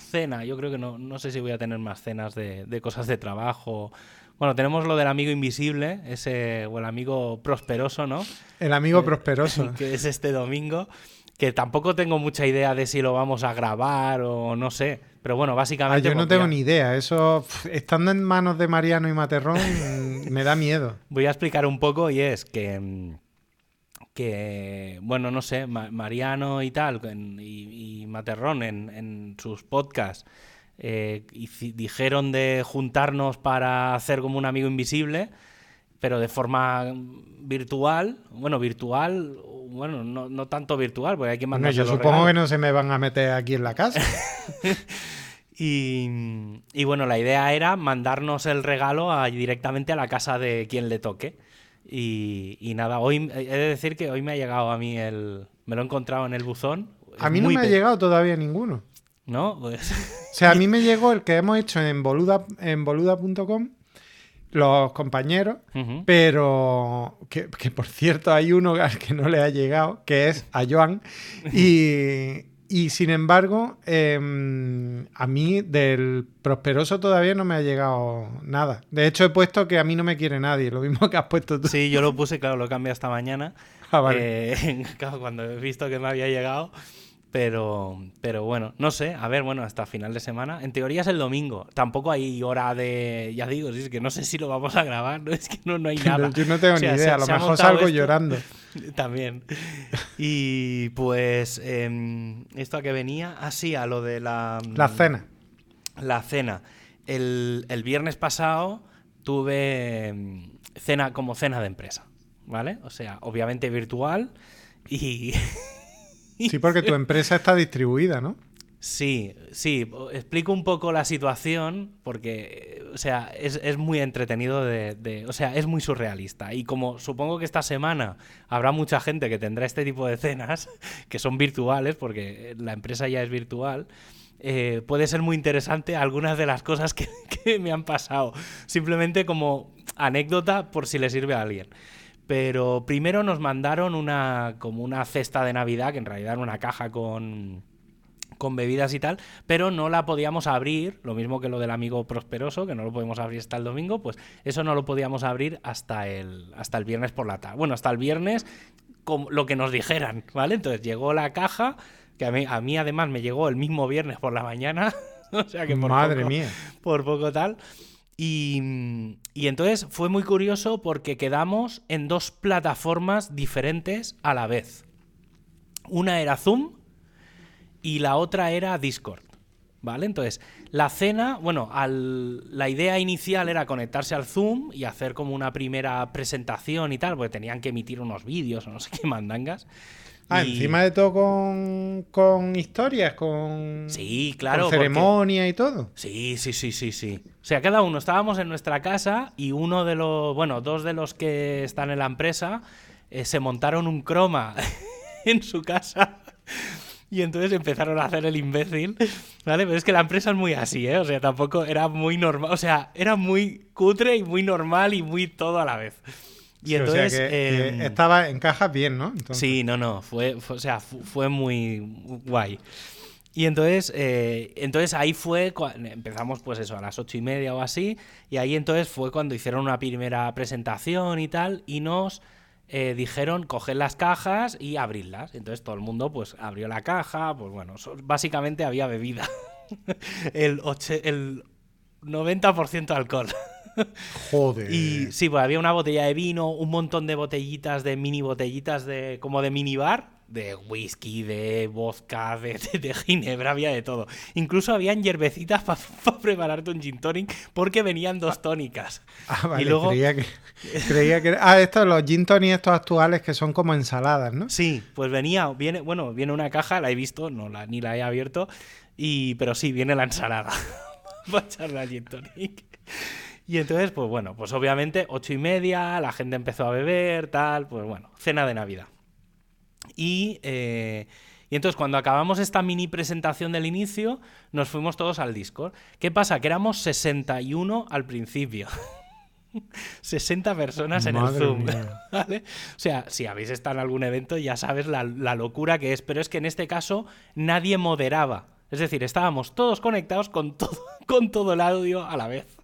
cena, 0.00 0.44
yo 0.44 0.56
creo 0.56 0.70
que 0.70 0.78
no, 0.78 0.98
no 0.98 1.18
sé 1.18 1.30
si 1.30 1.40
voy 1.40 1.52
a 1.52 1.58
tener 1.58 1.78
más 1.78 2.02
cenas 2.02 2.34
de, 2.34 2.80
cosas 2.82 3.06
de 3.06 3.16
trabajo. 3.16 3.92
Bueno, 4.38 4.54
tenemos 4.54 4.86
lo 4.86 4.96
del 4.96 5.06
amigo 5.06 5.30
invisible, 5.30 6.00
ese, 6.06 6.66
o 6.66 6.78
el 6.78 6.84
amigo 6.84 7.42
prosperoso, 7.42 8.06
¿no? 8.06 8.24
El 8.58 8.72
amigo 8.72 9.04
prosperoso. 9.04 9.72
Que 9.76 9.94
es 9.94 10.04
este 10.04 10.32
domingo, 10.32 10.88
que 11.40 11.54
tampoco 11.54 11.94
tengo 11.94 12.18
mucha 12.18 12.46
idea 12.46 12.74
de 12.74 12.86
si 12.86 13.00
lo 13.00 13.14
vamos 13.14 13.44
a 13.44 13.54
grabar 13.54 14.20
o 14.20 14.56
no 14.56 14.70
sé. 14.70 15.00
Pero 15.22 15.36
bueno, 15.36 15.56
básicamente. 15.56 16.06
Ah, 16.06 16.12
yo 16.12 16.14
no 16.14 16.28
tengo 16.28 16.46
ni 16.46 16.58
idea. 16.58 16.94
Eso, 16.96 17.46
estando 17.72 18.10
en 18.10 18.22
manos 18.22 18.58
de 18.58 18.68
Mariano 18.68 19.08
y 19.08 19.14
Materrón, 19.14 19.58
me 20.30 20.44
da 20.44 20.54
miedo. 20.54 20.98
Voy 21.08 21.24
a 21.24 21.30
explicar 21.30 21.64
un 21.64 21.78
poco 21.78 22.10
y 22.10 22.20
es 22.20 22.44
que. 22.44 23.16
que 24.12 24.98
bueno, 25.00 25.30
no 25.30 25.40
sé, 25.40 25.66
Mariano 25.66 26.62
y 26.62 26.70
tal, 26.72 27.00
y, 27.40 28.04
Materrón 28.06 28.62
en, 28.62 29.36
sus 29.40 29.62
podcasts. 29.62 30.26
Eh, 30.76 31.24
dijeron 31.74 32.32
de 32.32 32.62
juntarnos 32.66 33.38
para 33.38 33.94
hacer 33.94 34.20
como 34.20 34.36
un 34.36 34.44
amigo 34.44 34.68
invisible, 34.68 35.30
pero 36.00 36.18
de 36.18 36.28
forma 36.28 36.86
virtual. 37.38 38.18
Bueno, 38.30 38.58
virtual, 38.58 39.36
bueno, 39.68 40.02
no, 40.02 40.48
tanto 40.48 40.76
virtual, 40.76 41.16
porque 41.16 41.32
hay 41.32 41.38
que 41.38 41.46
mandar. 41.46 41.72
yo 41.72 41.86
supongo 41.86 42.26
que 42.26 42.32
no 42.32 42.46
se 42.46 42.58
me 42.58 42.72
van 42.72 42.90
a 42.90 42.98
meter 42.98 43.32
aquí 43.32 43.54
en 43.54 43.62
la 43.62 43.74
casa. 43.74 44.00
y, 45.56 46.84
bueno, 46.84 47.06
la 47.06 47.18
idea 47.18 47.52
era 47.52 47.76
mandarnos 47.76 48.46
el 48.46 48.64
regalo 48.64 49.10
directamente 49.30 49.92
a 49.92 49.96
la 49.96 50.08
casa 50.08 50.38
de 50.38 50.66
quien 50.68 50.88
le 50.88 50.98
toque. 50.98 51.38
Y, 51.86 52.72
nada, 52.74 52.98
hoy 52.98 53.30
he 53.34 53.44
de 53.44 53.68
decir 53.68 53.96
que 53.96 54.10
hoy 54.10 54.22
me 54.22 54.32
ha 54.32 54.36
llegado 54.36 54.70
a 54.70 54.78
mí 54.78 54.98
el. 54.98 55.46
Me 55.66 55.76
lo 55.76 55.82
he 55.82 55.84
encontrado 55.84 56.26
en 56.26 56.34
el 56.34 56.42
buzón. 56.42 56.90
A 57.18 57.30
mí 57.30 57.40
no 57.40 57.50
me 57.50 57.60
ha 57.60 57.64
llegado 57.64 57.98
todavía 57.98 58.36
ninguno. 58.36 58.82
¿No? 59.26 59.58
Pues... 59.60 60.16
O 60.30 60.32
sea, 60.32 60.52
a 60.52 60.54
mí 60.54 60.68
me 60.68 60.80
llegó 60.80 61.12
el 61.12 61.24
que 61.24 61.36
hemos 61.36 61.58
hecho 61.58 61.80
en 61.80 62.04
boluda.com. 62.04 62.56
En 62.60 62.84
boluda 62.84 63.18
los 64.52 64.92
compañeros, 64.92 65.56
pero 66.04 67.18
que, 67.28 67.48
por 67.70 67.86
cierto 67.86 68.32
hay 68.32 68.52
uno 68.52 68.74
al 68.74 68.98
que 68.98 69.14
no 69.14 69.28
le 69.28 69.40
ha 69.40 69.48
llegado, 69.48 70.02
que 70.04 70.28
es 70.28 70.46
a 70.52 70.64
Joan, 70.68 71.02
y, 71.52 72.90
sin 72.90 73.10
embargo, 73.10 73.78
em, 73.86 75.06
a 75.14 75.26
mí 75.26 75.60
del 75.62 76.26
Prosperoso 76.42 77.00
todavía 77.00 77.34
no 77.34 77.44
me 77.44 77.54
ha 77.56 77.62
llegado 77.62 78.28
nada. 78.42 78.82
De 78.90 79.06
hecho, 79.06 79.24
he 79.24 79.30
puesto 79.30 79.66
que 79.66 79.78
a 79.78 79.84
mí 79.84 79.96
no 79.96 80.04
me 80.04 80.16
quiere 80.16 80.38
nadie, 80.40 80.70
lo 80.70 80.80
mismo 80.80 81.10
que 81.10 81.16
has 81.16 81.26
puesto 81.26 81.60
tú. 81.60 81.68
Sí, 81.68 81.90
yo 81.90 82.00
lo 82.00 82.14
puse, 82.14 82.38
claro, 82.38 82.56
lo 82.56 82.68
cambié 82.68 82.92
esta 82.92 83.08
mañana. 83.08 83.54
Ah, 83.90 84.00
vale. 84.00 84.52
Eh, 84.52 84.84
cuando 85.20 85.42
he 85.44 85.56
visto 85.56 85.88
que 85.88 85.98
me 85.98 86.08
había 86.08 86.28
llegado. 86.28 86.70
Pero, 87.30 88.02
pero 88.20 88.42
bueno, 88.42 88.74
no 88.78 88.90
sé, 88.90 89.14
a 89.14 89.28
ver, 89.28 89.44
bueno, 89.44 89.62
hasta 89.62 89.86
final 89.86 90.12
de 90.12 90.18
semana. 90.18 90.62
En 90.62 90.72
teoría 90.72 91.02
es 91.02 91.06
el 91.06 91.18
domingo. 91.18 91.68
Tampoco 91.74 92.10
hay 92.10 92.42
hora 92.42 92.74
de. 92.74 93.32
Ya 93.36 93.46
digo, 93.46 93.68
es 93.68 93.88
que 93.88 94.00
no 94.00 94.10
sé 94.10 94.24
si 94.24 94.36
lo 94.36 94.48
vamos 94.48 94.74
a 94.74 94.82
grabar, 94.82 95.20
¿no? 95.22 95.32
Es 95.32 95.48
que 95.48 95.60
no, 95.64 95.88
hay 95.88 95.96
nada. 95.98 96.30
Yo 96.30 96.44
no 96.46 96.58
tengo 96.58 96.78
ni 96.78 96.86
idea, 96.86 97.14
a 97.14 97.18
lo 97.18 97.26
mejor 97.26 97.56
salgo 97.56 97.88
llorando. 97.88 98.36
También. 98.96 99.44
Y 100.18 100.88
pues. 100.90 101.60
Em, 101.62 102.46
¿Esto 102.56 102.78
a 102.78 102.82
qué 102.82 102.90
venía? 102.90 103.36
Así, 103.38 103.76
ah, 103.76 103.84
a 103.84 103.86
lo 103.86 104.02
de 104.02 104.18
la. 104.18 104.58
La 104.74 104.88
cena. 104.88 105.26
La 106.00 106.22
cena. 106.22 106.62
El, 107.06 107.64
el 107.68 107.84
viernes 107.84 108.16
pasado 108.16 108.82
tuve 109.22 110.08
em, 110.08 110.50
cena 110.74 111.12
como 111.12 111.36
cena 111.36 111.60
de 111.60 111.66
empresa, 111.68 112.06
¿vale? 112.46 112.78
O 112.82 112.90
sea, 112.90 113.18
obviamente 113.20 113.70
virtual 113.70 114.32
y. 114.88 115.32
Sí, 116.48 116.58
porque 116.58 116.82
tu 116.82 116.94
empresa 116.94 117.36
está 117.36 117.54
distribuida, 117.54 118.20
¿no? 118.20 118.36
Sí, 118.80 119.34
sí. 119.52 119.90
Explico 120.12 120.52
un 120.52 120.64
poco 120.64 120.90
la 120.90 121.04
situación 121.04 121.92
porque, 122.02 122.82
o 122.94 122.96
sea, 122.96 123.30
es, 123.38 123.76
muy 123.76 124.00
entretenido 124.00 124.64
de, 124.64 125.26
O 125.28 125.34
sea, 125.34 125.54
es 125.54 125.66
muy 125.66 125.82
surrealista. 125.82 126.54
Y 126.54 126.64
como 126.64 126.98
supongo 126.98 127.38
que 127.38 127.44
esta 127.44 127.60
semana 127.62 128.16
habrá 128.48 128.72
mucha 128.72 128.98
gente 128.98 129.28
que 129.28 129.38
tendrá 129.38 129.66
este 129.66 129.84
tipo 129.84 130.06
de 130.06 130.16
cenas, 130.16 130.70
que 131.10 131.18
son 131.18 131.36
virtuales, 131.36 131.94
porque 131.94 132.56
la 132.58 132.72
empresa 132.72 133.06
ya 133.06 133.22
es 133.22 133.28
virtual, 133.28 133.86
eh, 134.38 134.80
puede 134.86 135.06
ser 135.06 135.20
muy 135.20 135.36
interesante 135.36 135.94
algunas 135.94 136.38
de 136.38 136.46
las 136.46 136.62
cosas 136.62 136.94
que 136.94 137.08
me 137.60 137.72
han 137.72 137.84
pasado. 137.84 138.32
Simplemente 138.64 139.26
como 139.26 139.74
anécdota 139.96 140.70
por 140.70 140.86
si 140.86 140.98
le 140.98 141.10
sirve 141.10 141.34
a 141.34 141.42
alguien. 141.42 141.68
Pero 142.30 142.84
primero 142.86 143.24
nos 143.24 143.40
mandaron 143.40 143.96
una 143.96 144.54
como 144.60 144.84
una 144.84 145.04
cesta 145.04 145.44
de 145.44 145.52
Navidad, 145.52 145.90
que 145.90 145.98
en 145.98 146.04
realidad 146.04 146.34
era 146.34 146.42
una 146.42 146.58
caja 146.58 146.92
con, 146.92 147.64
con 148.38 148.54
bebidas 148.54 148.94
y 148.94 149.00
tal, 149.00 149.18
pero 149.48 149.72
no 149.72 149.88
la 149.88 150.06
podíamos 150.06 150.46
abrir, 150.46 151.00
lo 151.02 151.16
mismo 151.16 151.40
que 151.40 151.48
lo 151.48 151.58
del 151.58 151.72
amigo 151.72 152.06
prosperoso, 152.06 152.68
que 152.68 152.76
no 152.76 152.84
lo 152.84 152.92
podemos 152.92 153.18
abrir 153.18 153.40
hasta 153.40 153.56
el 153.56 153.64
domingo, 153.64 154.00
pues 154.00 154.16
eso 154.44 154.62
no 154.62 154.76
lo 154.76 154.84
podíamos 154.84 155.24
abrir 155.24 155.58
hasta 155.64 156.06
el, 156.06 156.54
hasta 156.56 156.78
el 156.78 156.84
viernes 156.84 157.10
por 157.10 157.26
la 157.26 157.38
tarde. 157.38 157.56
Bueno, 157.56 157.74
hasta 157.74 157.90
el 157.90 157.98
viernes, 157.98 158.46
con 159.02 159.26
lo 159.30 159.44
que 159.44 159.56
nos 159.56 159.72
dijeran, 159.72 160.22
¿vale? 160.32 160.54
Entonces 160.54 160.82
llegó 160.82 161.12
la 161.12 161.32
caja, 161.32 161.78
que 162.16 162.26
a 162.26 162.30
mí, 162.30 162.46
a 162.48 162.60
mí 162.60 162.78
además 162.78 163.08
me 163.08 163.22
llegó 163.22 163.48
el 163.48 163.56
mismo 163.56 163.88
viernes 163.88 164.20
por 164.20 164.32
la 164.32 164.44
mañana, 164.44 164.94
o 165.32 165.42
sea 165.48 165.66
que 165.66 165.76
por 165.76 165.90
Madre 165.90 166.24
mía. 166.24 166.48
Por 166.80 167.02
poco 167.02 167.32
tal. 167.32 167.56
Y, 168.22 169.16
entonces 169.34 169.86
fue 169.88 170.10
muy 170.10 170.22
curioso 170.24 170.82
porque 170.82 171.16
quedamos 171.16 171.80
en 171.88 172.06
dos 172.06 172.30
plataformas 172.30 173.34
diferentes 173.34 174.18
a 174.22 174.34
la 174.34 174.46
vez. 174.46 174.84
Una 175.88 176.20
era 176.20 176.36
Zoom 176.36 176.72
y 177.80 178.00
la 178.00 178.16
otra 178.16 178.50
era 178.50 178.76
Discord. 178.76 179.22
¿Vale? 179.80 180.04
Entonces, 180.04 180.42
la 180.70 180.90
cena, 180.90 181.38
bueno, 181.38 181.70
la 181.72 182.68
idea 182.68 182.98
inicial 182.98 183.48
era 183.48 183.64
conectarse 183.64 184.14
al 184.14 184.26
Zoom 184.26 184.70
y 184.74 184.84
hacer 184.84 185.14
como 185.14 185.34
una 185.34 185.54
primera 185.54 186.12
presentación 186.12 186.92
y 186.92 186.98
tal, 186.98 187.16
porque 187.16 187.30
tenían 187.30 187.62
que 187.62 187.70
emitir 187.70 188.02
unos 188.02 188.26
vídeos 188.26 188.66
o 188.66 188.70
no 188.70 188.80
sé 188.80 188.90
qué 188.90 189.06
mandangas. 189.06 189.66
Ah, 190.30 190.42
encima 190.42 190.82
de 190.82 190.92
todo 190.92 191.12
con, 191.12 192.54
historias, 192.54 193.14
con, 193.14 193.86
sí, 193.88 194.36
claro, 194.38 194.64
con 194.64 194.70
ceremonia 194.70 195.48
y 195.48 195.52
todo. 195.52 195.90
Sí, 195.94 196.36
sí, 196.38 196.52
sí, 196.52 196.70
sí, 196.70 196.92
sí. 196.92 197.20
O 197.26 197.44
sea, 197.44 197.60
cada 197.60 197.82
uno 197.82 197.98
estábamos 197.98 198.38
en 198.38 198.48
nuestra 198.48 198.80
casa 198.80 199.32
y 199.36 199.50
uno 199.50 199.84
de 199.84 199.96
los, 199.96 200.34
bueno, 200.36 200.60
dos 200.60 200.84
de 200.84 200.92
los 200.92 201.14
que 201.14 201.64
están 201.64 201.90
en 201.90 201.98
la 201.98 202.06
empresa 202.06 202.62
eh, 203.10 203.24
se 203.24 203.40
montaron 203.40 203.88
un 203.88 204.02
croma 204.02 204.54
en 205.24 205.42
su 205.42 205.62
casa. 205.62 206.18
Y 207.10 207.22
entonces 207.22 207.50
empezaron 207.50 207.98
a 207.98 208.04
hacer 208.04 208.24
el 208.24 208.36
imbécil, 208.36 208.96
¿vale? 209.44 209.66
Pero 209.66 209.76
es 209.76 209.82
que 209.82 209.92
la 209.92 210.00
empresa 210.00 210.30
es 210.30 210.36
muy 210.36 210.54
así, 210.54 210.86
¿eh? 210.86 210.98
O 210.98 211.04
sea, 211.04 211.18
tampoco 211.18 211.64
era 211.64 211.88
muy 211.88 212.16
normal, 212.16 212.52
o 212.52 212.56
sea, 212.56 212.92
era 212.94 213.16
muy 213.16 213.66
cutre 213.74 214.16
y 214.16 214.22
muy 214.22 214.44
normal 214.44 214.94
y 214.94 215.02
muy 215.02 215.26
todo 215.26 215.58
a 215.58 215.64
la 215.64 215.76
vez. 215.76 216.00
Y 216.64 216.74
entonces. 216.74 217.12
Em, 217.18 217.80
estaba 217.82 218.28
en 218.28 218.38
cajas 218.38 218.70
bien, 218.72 218.98
¿no? 218.98 219.12
Sí, 219.30 219.64
no, 219.64 219.76
no. 219.76 220.02
Fue, 220.02 220.36
o 220.48 220.58
sea, 220.58 220.80
fue 220.80 221.28
muy 221.28 221.80
guay. 222.26 222.58
Y 223.32 223.46
entonces, 223.46 223.92
eh, 223.94 224.52
entonces 224.56 224.92
ahí 224.92 225.12
fue, 225.14 225.54
empezamos 225.84 226.40
pues 226.42 226.58
eso, 226.58 226.76
a 226.76 226.80
las 226.80 226.98
ocho 226.98 227.16
y 227.16 227.20
media 227.22 227.54
o 227.54 227.60
así, 227.62 227.96
y 228.28 228.38
ahí 228.38 228.56
entonces 228.56 228.88
fue 228.88 229.12
cuando 229.12 229.36
hicieron 229.36 229.60
una 229.60 229.78
primera 229.78 230.34
presentación 230.34 231.20
y 231.20 231.28
tal, 231.28 231.62
y 231.64 231.78
nos 231.78 232.22
eh, 232.66 232.94
dijeron 232.96 233.44
coger 233.46 233.76
las 233.76 233.94
cajas 233.94 234.56
y 234.60 234.76
abrirlas. 234.76 235.32
Entonces 235.36 235.62
todo 235.62 235.76
el 235.76 235.80
mundo 235.80 236.10
pues 236.12 236.34
abrió 236.40 236.66
la 236.66 236.82
caja, 236.82 237.36
pues 237.36 237.52
bueno, 237.52 237.78
so- 237.78 237.94
básicamente 238.02 238.64
había 238.64 238.88
bebida. 238.88 239.28
el, 240.34 240.60
oche- 240.62 241.00
el 241.04 241.44
90% 242.02 242.86
de 242.86 242.94
alcohol. 242.94 243.28
Joder. 244.30 244.72
Y 244.72 245.12
sí, 245.12 245.28
pues 245.28 245.42
había 245.44 245.58
una 245.58 245.72
botella 245.72 246.04
de 246.04 246.14
vino, 246.14 246.50
un 246.50 246.70
montón 246.70 247.06
de 247.06 247.14
botellitas, 247.14 247.82
de 247.84 247.96
mini 247.96 248.22
botellitas 248.22 248.84
de 248.86 249.18
como 249.20 249.42
de 249.42 249.50
minibar, 249.50 250.10
de 250.28 250.54
whisky, 250.54 251.24
de 251.24 251.66
vodka, 251.66 252.38
de, 252.38 252.54
de- 252.72 252.78
de 252.78 252.94
ginebra, 252.94 253.50
había 253.50 253.70
de 253.72 253.82
todo. 253.82 254.06
Incluso 254.34 254.72
habían 254.72 255.02
hierbecitas 255.02 255.64
para 255.64 255.80
prepararte 256.22 256.70
un 256.70 256.80
gin 256.80 256.98
tonic 257.00 257.34
porque 257.52 257.82
venían 257.82 258.20
dos 258.20 258.40
tónicas. 258.40 259.02
Ah, 259.26 259.48
vale, 259.48 259.62
y 259.62 259.64
luego, 259.66 259.88
creía 259.88 260.14
que, 260.14 260.24
creía 260.86 261.20
que... 261.20 261.36
Ah, 261.40 261.60
estos, 261.60 261.84
los 261.86 262.04
gin 262.04 262.26
tonic 262.26 262.52
estos 262.52 262.74
actuales 262.74 263.22
que 263.22 263.34
son 263.34 263.52
como 263.52 263.74
ensaladas, 263.74 264.32
¿no? 264.32 264.48
sí, 264.48 264.82
pues 264.94 265.10
venía, 265.10 265.48
viene, 265.48 265.80
bueno, 265.80 266.14
viene 266.14 266.32
una 266.32 266.48
caja, 266.50 266.80
la 266.80 266.90
he 266.90 266.94
visto, 266.94 267.28
no 267.30 267.48
la, 267.48 267.66
ni 267.66 267.80
la 267.80 267.96
he 267.96 268.02
abierto, 268.02 268.48
y, 268.96 269.34
pero 269.34 269.56
sí, 269.56 269.72
viene 269.72 269.96
la 269.96 270.04
ensalada 270.04 270.52
para 271.30 271.44
echarle 271.46 271.80
al 271.80 271.88
gin 271.88 272.04
tonic. 272.04 272.64
Y 273.50 273.58
entonces, 273.58 273.90
pues 273.90 274.08
bueno, 274.08 274.36
pues 274.36 274.52
obviamente 274.52 275.06
ocho 275.08 275.32
y 275.32 275.36
media, 275.36 276.00
la 276.00 276.12
gente 276.12 276.36
empezó 276.36 276.66
a 276.66 276.70
beber, 276.70 277.26
tal, 277.26 277.66
pues 277.66 277.84
bueno, 277.84 278.12
cena 278.16 278.46
de 278.46 278.54
Navidad. 278.54 278.86
Y, 279.96 280.38
eh, 280.44 281.08
y 281.48 281.56
entonces 281.56 281.74
cuando 281.74 281.98
acabamos 281.98 282.38
esta 282.38 282.62
mini 282.62 282.86
presentación 282.86 283.50
del 283.50 283.66
inicio, 283.66 284.20
nos 284.52 284.68
fuimos 284.68 284.96
todos 284.96 285.18
al 285.18 285.34
Discord. 285.34 285.72
¿Qué 285.98 286.12
pasa? 286.12 286.38
Que 286.38 286.46
éramos 286.46 286.78
61 286.78 287.86
al 287.90 288.04
principio. 288.04 288.68
60 290.02 290.54
personas 290.54 291.06
en 291.06 291.16
el 291.16 291.28
Zoom. 291.30 291.66
O 292.12 292.78
sea, 292.78 293.04
si 293.08 293.26
habéis 293.26 293.50
estado 293.50 293.74
en 293.74 293.80
algún 293.80 294.04
evento 294.04 294.38
ya 294.38 294.56
sabes 294.56 294.86
la, 294.86 295.02
la 295.02 295.34
locura 295.34 295.80
que 295.80 295.92
es, 295.92 296.02
pero 296.02 296.20
es 296.20 296.28
que 296.28 296.38
en 296.38 296.46
este 296.46 296.68
caso 296.68 297.04
nadie 297.34 297.78
moderaba. 297.78 298.46
Es 298.70 298.78
decir, 298.78 299.02
estábamos 299.02 299.56
todos 299.56 299.80
conectados 299.80 300.28
con 300.28 300.56
todo, 300.56 300.78
con 301.08 301.32
todo 301.32 301.54
el 301.54 301.60
audio 301.60 302.06
a 302.06 302.16
la 302.16 302.28
vez. 302.28 302.59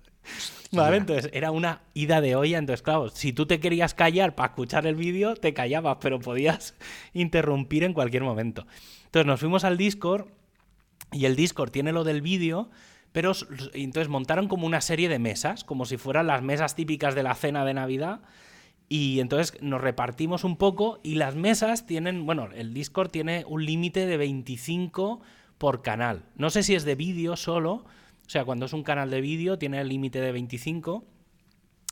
Vale, 0.72 0.96
entonces 0.96 1.30
era 1.32 1.50
una 1.50 1.82
ida 1.94 2.20
de 2.20 2.36
olla. 2.36 2.58
Entonces, 2.58 2.82
claro, 2.82 3.08
si 3.08 3.32
tú 3.32 3.46
te 3.46 3.60
querías 3.60 3.94
callar 3.94 4.34
para 4.34 4.48
escuchar 4.48 4.86
el 4.86 4.94
vídeo, 4.94 5.34
te 5.34 5.54
callabas, 5.54 5.98
pero 6.00 6.20
podías 6.20 6.74
interrumpir 7.14 7.84
en 7.84 7.92
cualquier 7.92 8.22
momento. 8.22 8.66
Entonces 9.06 9.26
nos 9.26 9.40
fuimos 9.40 9.64
al 9.64 9.76
Discord 9.76 10.26
y 11.12 11.24
el 11.24 11.36
Discord 11.36 11.70
tiene 11.70 11.92
lo 11.92 12.04
del 12.04 12.20
vídeo, 12.20 12.70
pero 13.12 13.32
entonces 13.72 14.08
montaron 14.08 14.48
como 14.48 14.66
una 14.66 14.80
serie 14.80 15.08
de 15.08 15.18
mesas, 15.18 15.64
como 15.64 15.86
si 15.86 15.96
fueran 15.96 16.26
las 16.26 16.42
mesas 16.42 16.74
típicas 16.74 17.14
de 17.14 17.22
la 17.22 17.34
cena 17.34 17.64
de 17.64 17.74
Navidad. 17.74 18.20
Y 18.88 19.20
entonces 19.20 19.60
nos 19.62 19.80
repartimos 19.80 20.44
un 20.44 20.56
poco 20.56 21.00
y 21.02 21.16
las 21.16 21.34
mesas 21.34 21.86
tienen, 21.86 22.24
bueno, 22.24 22.48
el 22.54 22.72
Discord 22.72 23.10
tiene 23.10 23.44
un 23.48 23.64
límite 23.64 24.06
de 24.06 24.16
25 24.16 25.20
por 25.58 25.82
canal. 25.82 26.24
No 26.36 26.50
sé 26.50 26.62
si 26.62 26.74
es 26.74 26.84
de 26.84 26.94
vídeo 26.94 27.36
solo, 27.36 27.84
o 28.26 28.28
sea, 28.28 28.44
cuando 28.44 28.66
es 28.66 28.72
un 28.72 28.82
canal 28.82 29.10
de 29.10 29.20
vídeo 29.20 29.58
tiene 29.58 29.80
el 29.80 29.88
límite 29.88 30.20
de 30.20 30.32
25. 30.32 31.04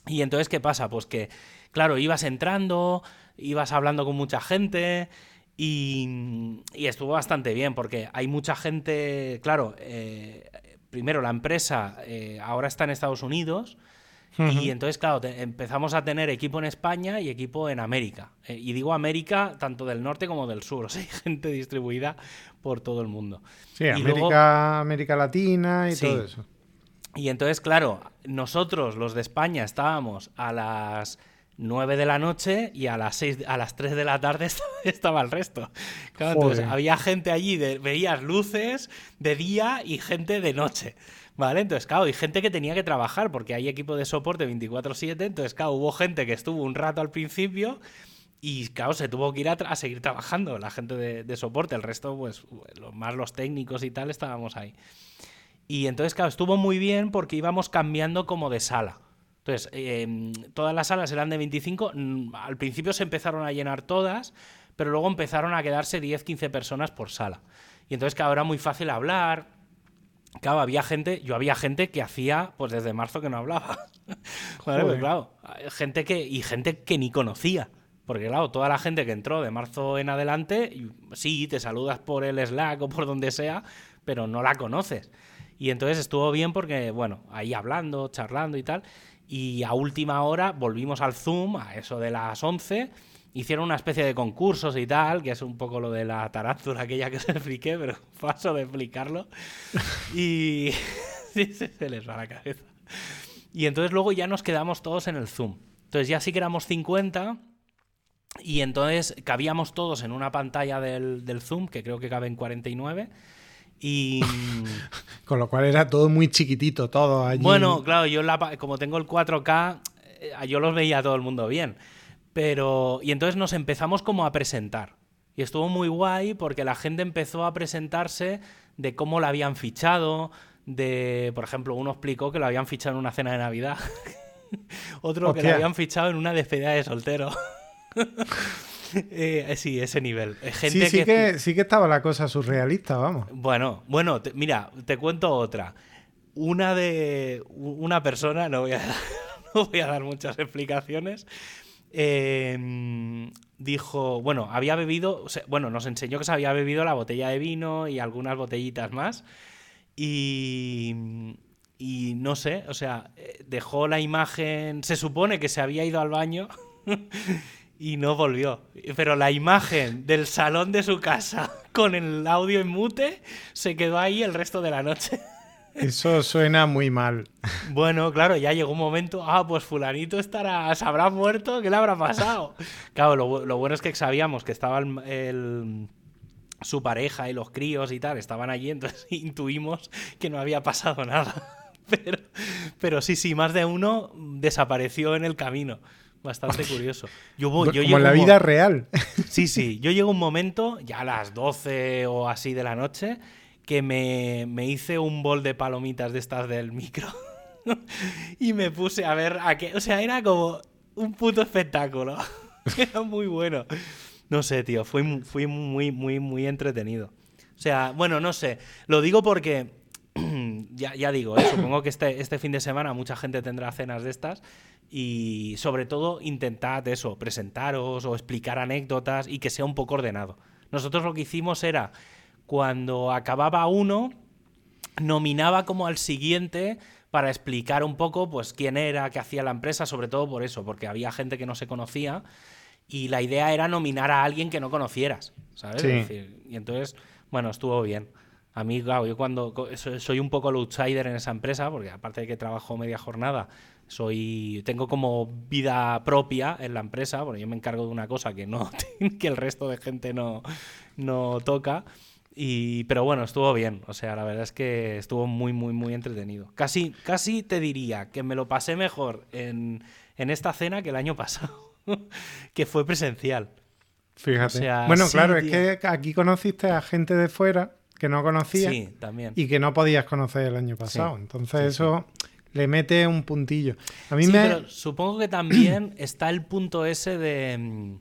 Y 0.06 0.22
entonces, 0.22 0.48
¿qué 0.48 0.60
pasa? 0.60 0.90
Pues 0.90 1.06
que, 1.06 1.30
claro, 1.70 1.96
ibas 1.96 2.24
entrando, 2.24 3.02
ibas 3.36 3.72
hablando 3.72 4.04
con 4.04 4.16
mucha 4.16 4.40
gente 4.40 5.08
y, 5.56 6.60
estuvo 6.74 7.12
bastante 7.12 7.54
bien 7.54 7.74
porque 7.74 8.08
hay 8.12 8.26
mucha 8.26 8.56
gente, 8.56 9.40
claro, 9.42 9.74
eh, 9.78 10.50
primero 10.90 11.22
la 11.22 11.30
empresa 11.30 11.96
eh, 12.04 12.40
ahora 12.42 12.68
está 12.68 12.84
en 12.84 12.90
Estados 12.90 13.22
Unidos 13.22 13.78
y 14.38 14.70
entonces, 14.70 14.98
claro, 14.98 15.20
te- 15.20 15.42
empezamos 15.42 15.94
a 15.94 16.02
tener 16.04 16.28
equipo 16.30 16.58
en 16.58 16.64
España 16.64 17.20
y 17.20 17.28
equipo 17.28 17.68
en 17.70 17.78
América. 17.80 18.30
Eh, 18.46 18.54
y 18.58 18.72
digo 18.72 18.92
América 18.92 19.54
tanto 19.58 19.84
del 19.86 20.02
norte 20.02 20.26
como 20.26 20.46
del 20.46 20.62
sur, 20.62 20.86
o 20.86 20.88
sea, 20.88 21.02
hay 21.02 21.08
gente 21.08 21.48
distribuida 21.52 22.16
por 22.62 22.80
todo 22.80 23.00
el 23.00 23.08
mundo. 23.08 23.42
Sí, 23.74 23.84
Y 23.84 23.88
América, 23.90 24.10
luego- 24.18 24.34
América 24.34 25.16
Latina 25.16 25.88
y 25.90 25.94
Sí. 25.96 26.06
todo 26.06 26.24
eso. 26.24 26.44
Y 27.16 27.28
entonces, 27.28 27.60
claro, 27.60 28.00
nosotros, 28.24 28.96
los 28.96 29.14
de 29.14 29.20
España, 29.20 29.62
estábamos 29.62 30.30
a 30.36 30.52
las 30.52 31.20
9 31.56 31.96
de 31.96 32.06
la 32.06 32.18
noche 32.18 32.72
y 32.74 32.88
a 32.88 32.96
las 32.96 33.14
6, 33.14 33.44
a 33.46 33.56
las 33.56 33.76
3 33.76 33.94
de 33.94 34.04
la 34.04 34.20
tarde 34.20 34.48
estaba- 34.84 35.20
el 35.20 35.30
resto. 35.30 35.70
Claro, 36.14 36.32
entonces 36.32 36.58
Joder. 36.58 36.72
había 36.72 36.96
gente 36.96 37.30
allí, 37.30 37.56
de- 37.56 37.78
veías 37.78 38.20
luces 38.24 38.90
de 39.20 39.36
día 39.36 39.80
y 39.84 39.98
gente 39.98 40.40
de 40.40 40.52
noche. 40.54 40.96
¿Vale? 41.36 41.60
Entonces, 41.60 41.86
claro, 41.86 42.06
y 42.06 42.12
gente 42.12 42.42
que 42.42 42.50
tenía 42.50 42.74
que 42.74 42.84
trabajar 42.84 43.32
porque 43.32 43.54
hay 43.54 43.68
equipo 43.68 43.96
de 43.96 44.04
soporte 44.04 44.46
24/7. 44.46 45.26
Entonces, 45.26 45.54
claro, 45.54 45.72
hubo 45.72 45.90
gente 45.90 46.26
que 46.26 46.32
estuvo 46.32 46.62
un 46.62 46.74
rato 46.74 47.00
al 47.00 47.10
principio 47.10 47.80
y, 48.40 48.68
claro, 48.68 48.92
se 48.92 49.08
tuvo 49.08 49.32
que 49.32 49.40
ir 49.40 49.48
a, 49.48 49.76
seguir 49.76 50.00
trabajando, 50.00 50.58
la 50.58 50.70
gente 50.70 50.94
de, 50.96 51.36
soporte. 51.36 51.74
El 51.74 51.82
resto, 51.82 52.16
pues, 52.16 52.44
más 52.92 53.14
los 53.14 53.32
técnicos 53.32 53.82
y 53.82 53.90
tal, 53.90 54.10
estábamos 54.10 54.56
ahí. 54.56 54.74
Y 55.66 55.86
entonces, 55.86 56.14
claro, 56.14 56.28
estuvo 56.28 56.56
muy 56.56 56.78
bien 56.78 57.10
porque 57.10 57.36
íbamos 57.36 57.68
cambiando 57.68 58.26
como 58.26 58.50
de 58.50 58.60
sala. 58.60 58.98
Entonces, 59.38 59.68
eh, 59.72 60.32
todas 60.52 60.74
las 60.74 60.88
salas 60.88 61.10
eran 61.10 61.30
de 61.30 61.38
25. 61.38 61.92
mm, 61.94 62.34
Al 62.34 62.56
principio 62.56 62.92
se 62.92 63.02
empezaron 63.02 63.44
a 63.46 63.52
llenar 63.52 63.82
todas, 63.82 64.34
pero 64.76 64.90
luego 64.90 65.08
empezaron 65.08 65.54
a 65.54 65.62
quedarse 65.62 66.00
10, 66.00 66.22
15 66.22 66.50
personas 66.50 66.90
por 66.90 67.10
sala. 67.10 67.40
Y 67.88 67.94
entonces, 67.94 68.14
claro, 68.14 68.32
era 68.32 68.44
muy 68.44 68.58
fácil 68.58 68.90
hablar. 68.90 69.48
Claro, 70.40 70.60
había 70.60 70.82
gente, 70.82 71.22
yo 71.22 71.34
había 71.34 71.54
gente 71.54 71.90
que 71.90 72.02
hacía, 72.02 72.52
pues 72.56 72.72
desde 72.72 72.92
marzo 72.92 73.20
que 73.20 73.30
no 73.30 73.38
hablaba. 73.38 73.78
Joder, 74.58 74.84
pues, 74.84 74.98
claro, 74.98 75.30
gente 75.70 76.04
que, 76.04 76.20
y 76.20 76.42
gente 76.42 76.82
que 76.82 76.98
ni 76.98 77.10
conocía. 77.10 77.70
Porque 78.06 78.26
claro, 78.26 78.50
toda 78.50 78.68
la 78.68 78.78
gente 78.78 79.06
que 79.06 79.12
entró 79.12 79.40
de 79.40 79.50
marzo 79.50 79.98
en 79.98 80.10
adelante, 80.10 80.88
sí, 81.12 81.48
te 81.48 81.58
saludas 81.58 81.98
por 81.98 82.24
el 82.24 82.44
Slack 82.44 82.82
o 82.82 82.88
por 82.88 83.06
donde 83.06 83.30
sea, 83.30 83.62
pero 84.04 84.26
no 84.26 84.42
la 84.42 84.56
conoces. 84.56 85.10
Y 85.58 85.70
entonces 85.70 85.98
estuvo 85.98 86.30
bien 86.30 86.52
porque, 86.52 86.90
bueno, 86.90 87.24
ahí 87.30 87.54
hablando, 87.54 88.08
charlando 88.08 88.58
y 88.58 88.62
tal. 88.62 88.82
Y 89.26 89.62
a 89.62 89.72
última 89.72 90.22
hora 90.22 90.52
volvimos 90.52 91.00
al 91.00 91.14
Zoom, 91.14 91.56
a 91.56 91.76
eso 91.76 91.98
de 91.98 92.10
las 92.10 92.42
11. 92.42 92.90
Hicieron 93.34 93.64
una 93.64 93.74
especie 93.74 94.04
de 94.04 94.14
concursos 94.14 94.76
y 94.76 94.86
tal, 94.86 95.22
que 95.22 95.32
es 95.32 95.42
un 95.42 95.58
poco 95.58 95.80
lo 95.80 95.90
de 95.90 96.04
la 96.04 96.30
tarántula 96.30 96.82
aquella 96.82 97.10
que 97.10 97.16
os 97.18 97.28
expliqué, 97.28 97.76
pero 97.76 97.96
paso 98.20 98.54
de 98.54 98.62
explicarlo. 98.62 99.28
Y 100.14 100.70
sí, 101.34 101.52
se 101.52 101.68
se 101.68 101.90
les 101.90 102.08
va 102.08 102.16
la 102.16 102.28
cabeza. 102.28 102.62
Y 103.52 103.66
entonces 103.66 103.92
luego 103.92 104.12
ya 104.12 104.26
nos 104.26 104.42
quedamos 104.42 104.82
todos 104.82 105.08
en 105.08 105.16
el 105.16 105.28
Zoom. 105.28 105.56
Entonces 105.84 106.08
ya 106.08 106.20
sí 106.20 106.32
que 106.32 106.38
éramos 106.38 106.66
50 106.66 107.38
y 108.42 108.60
entonces 108.60 109.14
cabíamos 109.24 109.74
todos 109.74 110.02
en 110.02 110.12
una 110.12 110.32
pantalla 110.32 110.80
del, 110.80 111.24
del 111.24 111.40
Zoom, 111.40 111.68
que 111.68 111.82
creo 111.82 111.98
que 111.98 112.08
caben 112.08 112.36
49. 112.36 113.08
Y 113.80 114.22
Con 115.24 115.38
lo 115.38 115.48
cual 115.48 115.64
era 115.64 115.88
todo 115.88 116.08
muy 116.08 116.28
chiquitito, 116.28 116.88
todo 116.90 117.26
allí. 117.26 117.42
bueno, 117.42 117.82
claro, 117.84 118.06
yo 118.06 118.20
en 118.20 118.26
la 118.26 118.56
como 118.58 118.78
tengo 118.78 118.96
el 118.96 119.06
4K, 119.06 119.80
eh, 120.20 120.32
yo 120.48 120.58
los 120.60 120.74
veía 120.74 120.98
a 120.98 121.02
todo 121.02 121.14
el 121.14 121.22
mundo 121.22 121.46
bien. 121.48 121.76
Pero, 122.34 123.00
y 123.02 123.12
entonces 123.12 123.36
nos 123.36 123.54
empezamos 123.54 124.02
como 124.02 124.26
a 124.26 124.32
presentar. 124.32 124.96
Y 125.36 125.42
estuvo 125.42 125.68
muy 125.70 125.88
guay 125.88 126.34
porque 126.34 126.64
la 126.64 126.74
gente 126.74 127.00
empezó 127.02 127.44
a 127.46 127.54
presentarse 127.54 128.40
de 128.76 128.94
cómo 128.94 129.20
la 129.20 129.28
habían 129.28 129.56
fichado, 129.56 130.30
de, 130.66 131.32
por 131.34 131.44
ejemplo, 131.44 131.74
uno 131.74 131.92
explicó 131.92 132.30
que 132.32 132.38
lo 132.38 132.46
habían 132.46 132.66
fichado 132.66 132.94
en 132.96 132.98
una 132.98 133.12
cena 133.12 133.32
de 133.32 133.38
Navidad. 133.38 133.78
Otro 135.00 135.32
que 135.32 135.42
lo 135.42 135.54
habían 135.54 135.74
fichado 135.74 136.10
en 136.10 136.16
una 136.16 136.32
despedida 136.34 136.72
de 136.72 136.84
soltero. 136.84 137.30
Eh, 139.10 139.54
sí, 139.56 139.80
ese 139.80 140.00
nivel. 140.00 140.36
Eh, 140.40 140.52
sí, 140.52 140.70
Gente 140.70 140.90
sí 140.90 141.04
que... 141.04 141.38
sí 141.40 141.54
que 141.54 141.62
estaba 141.62 141.88
la 141.88 142.00
cosa 142.00 142.28
surrealista, 142.28 142.96
vamos. 142.96 143.26
bueno, 143.32 143.82
bueno, 143.88 144.22
te- 144.22 144.32
mira, 144.34 144.70
te 144.84 144.96
cuento 144.98 145.32
otra. 145.34 145.74
Una 146.36 146.76
de 146.76 147.42
una 147.48 148.04
persona, 148.04 148.48
no 148.48 148.60
voy 148.60 148.72
a, 148.72 148.80
no 149.54 149.66
voy 149.66 149.80
a 149.80 149.88
dar 149.88 150.04
muchas 150.04 150.38
explicaciones, 150.38 151.26
eh, 151.96 153.30
dijo, 153.58 154.20
bueno, 154.20 154.48
había 154.50 154.76
bebido, 154.76 155.24
bueno, 155.46 155.70
nos 155.70 155.86
enseñó 155.86 156.18
que 156.18 156.24
se 156.24 156.32
había 156.32 156.52
bebido 156.52 156.84
la 156.84 156.94
botella 156.94 157.28
de 157.28 157.38
vino 157.38 157.88
y 157.88 157.98
algunas 157.98 158.36
botellitas 158.36 158.92
más. 158.92 159.24
Y, 159.96 160.94
y 161.78 162.14
no 162.16 162.36
sé, 162.36 162.64
o 162.68 162.74
sea, 162.74 163.10
eh, 163.16 163.44
dejó 163.46 163.88
la 163.88 164.00
imagen, 164.00 164.82
se 164.82 164.96
supone 164.96 165.38
que 165.38 165.48
se 165.48 165.60
había 165.60 165.84
ido 165.84 166.00
al 166.00 166.08
baño 166.08 166.48
y 167.78 167.96
no 167.96 168.16
volvió. 168.16 168.62
Pero 168.96 169.16
la 169.16 169.30
imagen 169.30 170.06
del 170.06 170.26
salón 170.26 170.72
de 170.72 170.82
su 170.82 171.00
casa 171.00 171.52
con 171.72 171.94
el 171.94 172.26
audio 172.26 172.60
en 172.60 172.68
mute 172.68 173.22
se 173.52 173.76
quedó 173.76 173.98
ahí 173.98 174.22
el 174.22 174.34
resto 174.34 174.62
de 174.62 174.70
la 174.70 174.82
noche. 174.82 175.20
Eso 175.74 176.22
suena 176.22 176.66
muy 176.66 176.90
mal. 176.90 177.28
Bueno, 177.70 178.12
claro, 178.12 178.36
ya 178.36 178.52
llegó 178.52 178.72
un 178.72 178.78
momento, 178.78 179.24
ah, 179.28 179.46
pues 179.46 179.64
fulanito 179.64 180.18
estará, 180.18 180.72
se 180.74 180.84
habrá 180.84 181.10
muerto, 181.10 181.60
¿qué 181.62 181.70
le 181.70 181.76
habrá 181.76 181.96
pasado? 181.96 182.54
Claro, 182.92 183.16
lo, 183.16 183.44
lo 183.44 183.56
bueno 183.56 183.74
es 183.74 183.82
que 183.82 183.94
sabíamos 183.94 184.44
que 184.44 184.52
estaba 184.52 184.78
el, 184.78 184.98
el- 185.06 185.88
su 186.60 186.82
pareja 186.82 187.28
y 187.28 187.32
los 187.34 187.50
críos 187.50 187.92
y 187.92 188.00
tal 188.00 188.16
estaban 188.16 188.48
allí, 188.50 188.70
entonces 188.70 189.06
intuimos 189.10 189.90
que 190.18 190.30
no 190.30 190.38
había 190.38 190.62
pasado 190.62 191.04
nada. 191.04 191.34
Pero, 191.90 192.16
pero 192.80 193.02
sí, 193.02 193.14
sí, 193.14 193.34
más 193.34 193.52
de 193.52 193.66
uno 193.66 194.10
desapareció 194.16 195.16
en 195.16 195.24
el 195.26 195.36
camino. 195.36 195.80
Bastante 196.22 196.64
curioso. 196.64 197.08
Yo, 197.36 197.50
yo 197.70 197.82
Como 197.82 197.98
en 197.98 198.02
la 198.02 198.12
vida 198.12 198.38
real. 198.38 198.88
Sí, 199.28 199.46
sí. 199.46 199.80
Yo 199.80 199.90
llego 199.90 200.10
un 200.10 200.18
momento, 200.18 200.80
ya 200.80 201.00
a 201.00 201.04
las 201.04 201.34
12 201.34 202.06
o 202.06 202.26
así 202.30 202.54
de 202.54 202.64
la 202.64 202.74
noche, 202.74 203.18
que 203.66 203.82
me, 203.82 204.46
me 204.48 204.66
hice 204.66 204.98
un 204.98 205.22
bol 205.22 205.42
de 205.42 205.54
palomitas 205.54 206.12
de 206.12 206.18
estas 206.18 206.48
del 206.48 206.72
micro. 206.72 207.08
y 208.38 208.52
me 208.52 208.70
puse 208.70 209.04
a 209.04 209.14
ver 209.14 209.38
a 209.40 209.56
qué. 209.56 209.74
O 209.74 209.80
sea, 209.80 210.02
era 210.02 210.22
como 210.22 210.60
un 210.94 211.14
puto 211.14 211.42
espectáculo. 211.42 212.16
era 212.76 213.02
muy 213.02 213.26
bueno. 213.26 213.66
No 214.28 214.42
sé, 214.42 214.64
tío. 214.64 214.84
Fui, 214.84 215.22
fui 215.22 215.46
muy, 215.46 215.92
muy, 215.92 216.20
muy 216.20 216.46
entretenido. 216.46 217.12
O 217.56 217.60
sea, 217.60 217.92
bueno, 217.92 218.20
no 218.20 218.32
sé. 218.32 218.58
Lo 218.86 219.00
digo 219.00 219.22
porque 219.22 219.72
ya, 220.74 220.94
ya, 220.94 221.12
digo, 221.12 221.38
¿eh? 221.38 221.44
supongo 221.50 221.82
que 221.82 221.88
este, 221.88 222.20
este 222.20 222.38
fin 222.38 222.52
de 222.52 222.60
semana 222.60 222.92
mucha 222.92 223.16
gente 223.16 223.42
tendrá 223.42 223.70
cenas 223.72 224.02
de 224.02 224.10
estas 224.10 224.42
y 224.90 225.54
sobre 225.58 225.86
todo 225.86 226.20
intentad 226.20 226.86
eso, 226.88 227.18
presentaros 227.18 228.04
o 228.04 228.14
explicar 228.14 228.58
anécdotas 228.58 229.26
y 229.28 229.38
que 229.38 229.50
sea 229.50 229.64
un 229.64 229.74
poco 229.74 229.94
ordenado. 229.94 230.38
Nosotros 230.70 231.04
lo 231.04 231.14
que 231.14 231.22
hicimos 231.22 231.62
era, 231.64 231.92
cuando 232.46 233.12
acababa 233.12 233.66
uno, 233.66 234.10
nominaba 235.00 235.64
como 235.64 235.86
al 235.86 235.98
siguiente 235.98 236.78
para 237.10 237.28
explicar 237.28 237.84
un 237.84 237.96
poco 237.96 238.28
pues 238.28 238.52
quién 238.52 238.76
era, 238.76 239.08
qué 239.10 239.18
hacía 239.18 239.42
la 239.42 239.50
empresa, 239.50 239.86
sobre 239.86 240.08
todo 240.08 240.28
por 240.28 240.42
eso, 240.42 240.64
porque 240.64 240.86
había 240.86 241.12
gente 241.12 241.38
que 241.38 241.46
no 241.46 241.54
se 241.54 241.66
conocía 241.66 242.24
y 242.88 243.08
la 243.08 243.22
idea 243.22 243.52
era 243.52 243.68
nominar 243.68 244.10
a 244.10 244.24
alguien 244.24 244.50
que 244.50 244.60
no 244.60 244.70
conocieras, 244.70 245.32
¿sabes? 245.54 245.84
y 245.84 246.56
entonces, 246.56 246.96
bueno, 247.30 247.50
estuvo 247.50 247.80
bien. 247.82 248.08
A 248.52 248.62
mí, 248.62 248.80
claro, 248.82 249.04
yo 249.04 249.16
cuando 249.16 249.52
soy 249.74 250.20
un 250.20 250.30
poco 250.30 250.50
el 250.50 250.56
outsider 250.56 251.08
en 251.08 251.16
esa 251.16 251.32
empresa, 251.32 251.70
porque 251.72 251.90
aparte 251.90 252.20
de 252.20 252.26
que 252.28 252.36
trabajo 252.36 252.76
media 252.76 252.98
jornada, 252.98 253.48
soy 253.88 254.62
tengo 254.64 254.86
como 254.86 255.26
vida 255.48 256.04
propia 256.04 256.56
en 256.60 256.74
la 256.74 256.80
empresa, 256.80 257.24
porque 257.24 257.40
yo 257.40 257.48
me 257.48 257.56
encargo 257.56 257.84
de 257.84 257.90
una 257.90 258.06
cosa 258.06 258.32
que 258.32 258.46
no 258.46 258.70
que 259.18 259.26
el 259.26 259.36
resto 259.36 259.68
de 259.68 259.76
gente 259.78 260.14
no, 260.14 260.42
no 260.96 261.40
toca. 261.44 261.84
Y, 262.34 262.84
pero 262.84 263.04
bueno, 263.04 263.22
estuvo 263.22 263.52
bien. 263.52 263.82
O 263.86 263.94
sea, 263.94 264.16
la 264.16 264.24
verdad 264.24 264.42
es 264.42 264.52
que 264.52 264.98
estuvo 264.98 265.26
muy, 265.26 265.52
muy, 265.52 265.72
muy 265.72 265.94
entretenido. 265.94 266.50
Casi, 266.54 266.90
casi 267.04 267.42
te 267.42 267.60
diría 267.60 268.10
que 268.10 268.22
me 268.22 268.34
lo 268.34 268.48
pasé 268.48 268.76
mejor 268.76 269.26
en, 269.32 269.84
en 270.16 270.30
esta 270.30 270.52
cena 270.52 270.82
que 270.82 270.90
el 270.90 270.96
año 270.96 271.16
pasado, 271.16 271.74
que 272.52 272.66
fue 272.66 272.84
presencial. 272.84 273.50
Fíjate. 274.16 274.60
bueno, 274.86 275.08
claro, 275.10 275.36
es 275.36 275.78
que 275.78 275.86
aquí 275.86 276.14
conociste 276.14 276.70
a 276.70 276.80
gente 276.80 277.14
de 277.14 277.28
fuera 277.28 277.76
que 277.98 278.08
no 278.08 278.22
conocías 278.22 278.72
y 279.34 279.48
que 279.48 279.58
no 279.58 279.72
podías 279.72 280.04
conocer 280.04 280.46
el 280.46 280.56
año 280.56 280.76
pasado. 280.76 281.16
Entonces 281.16 281.62
eso 281.62 282.06
le 282.52 282.68
mete 282.68 283.06
un 283.06 283.24
puntillo. 283.24 283.76
A 284.10 284.16
mí 284.16 284.26
me... 284.26 284.68
supongo 284.68 285.18
que 285.18 285.28
también 285.28 285.94
está 285.98 286.30
el 286.30 286.44
punto 286.44 286.86
ese 286.86 287.18
de, 287.18 287.58
mm, 287.58 287.98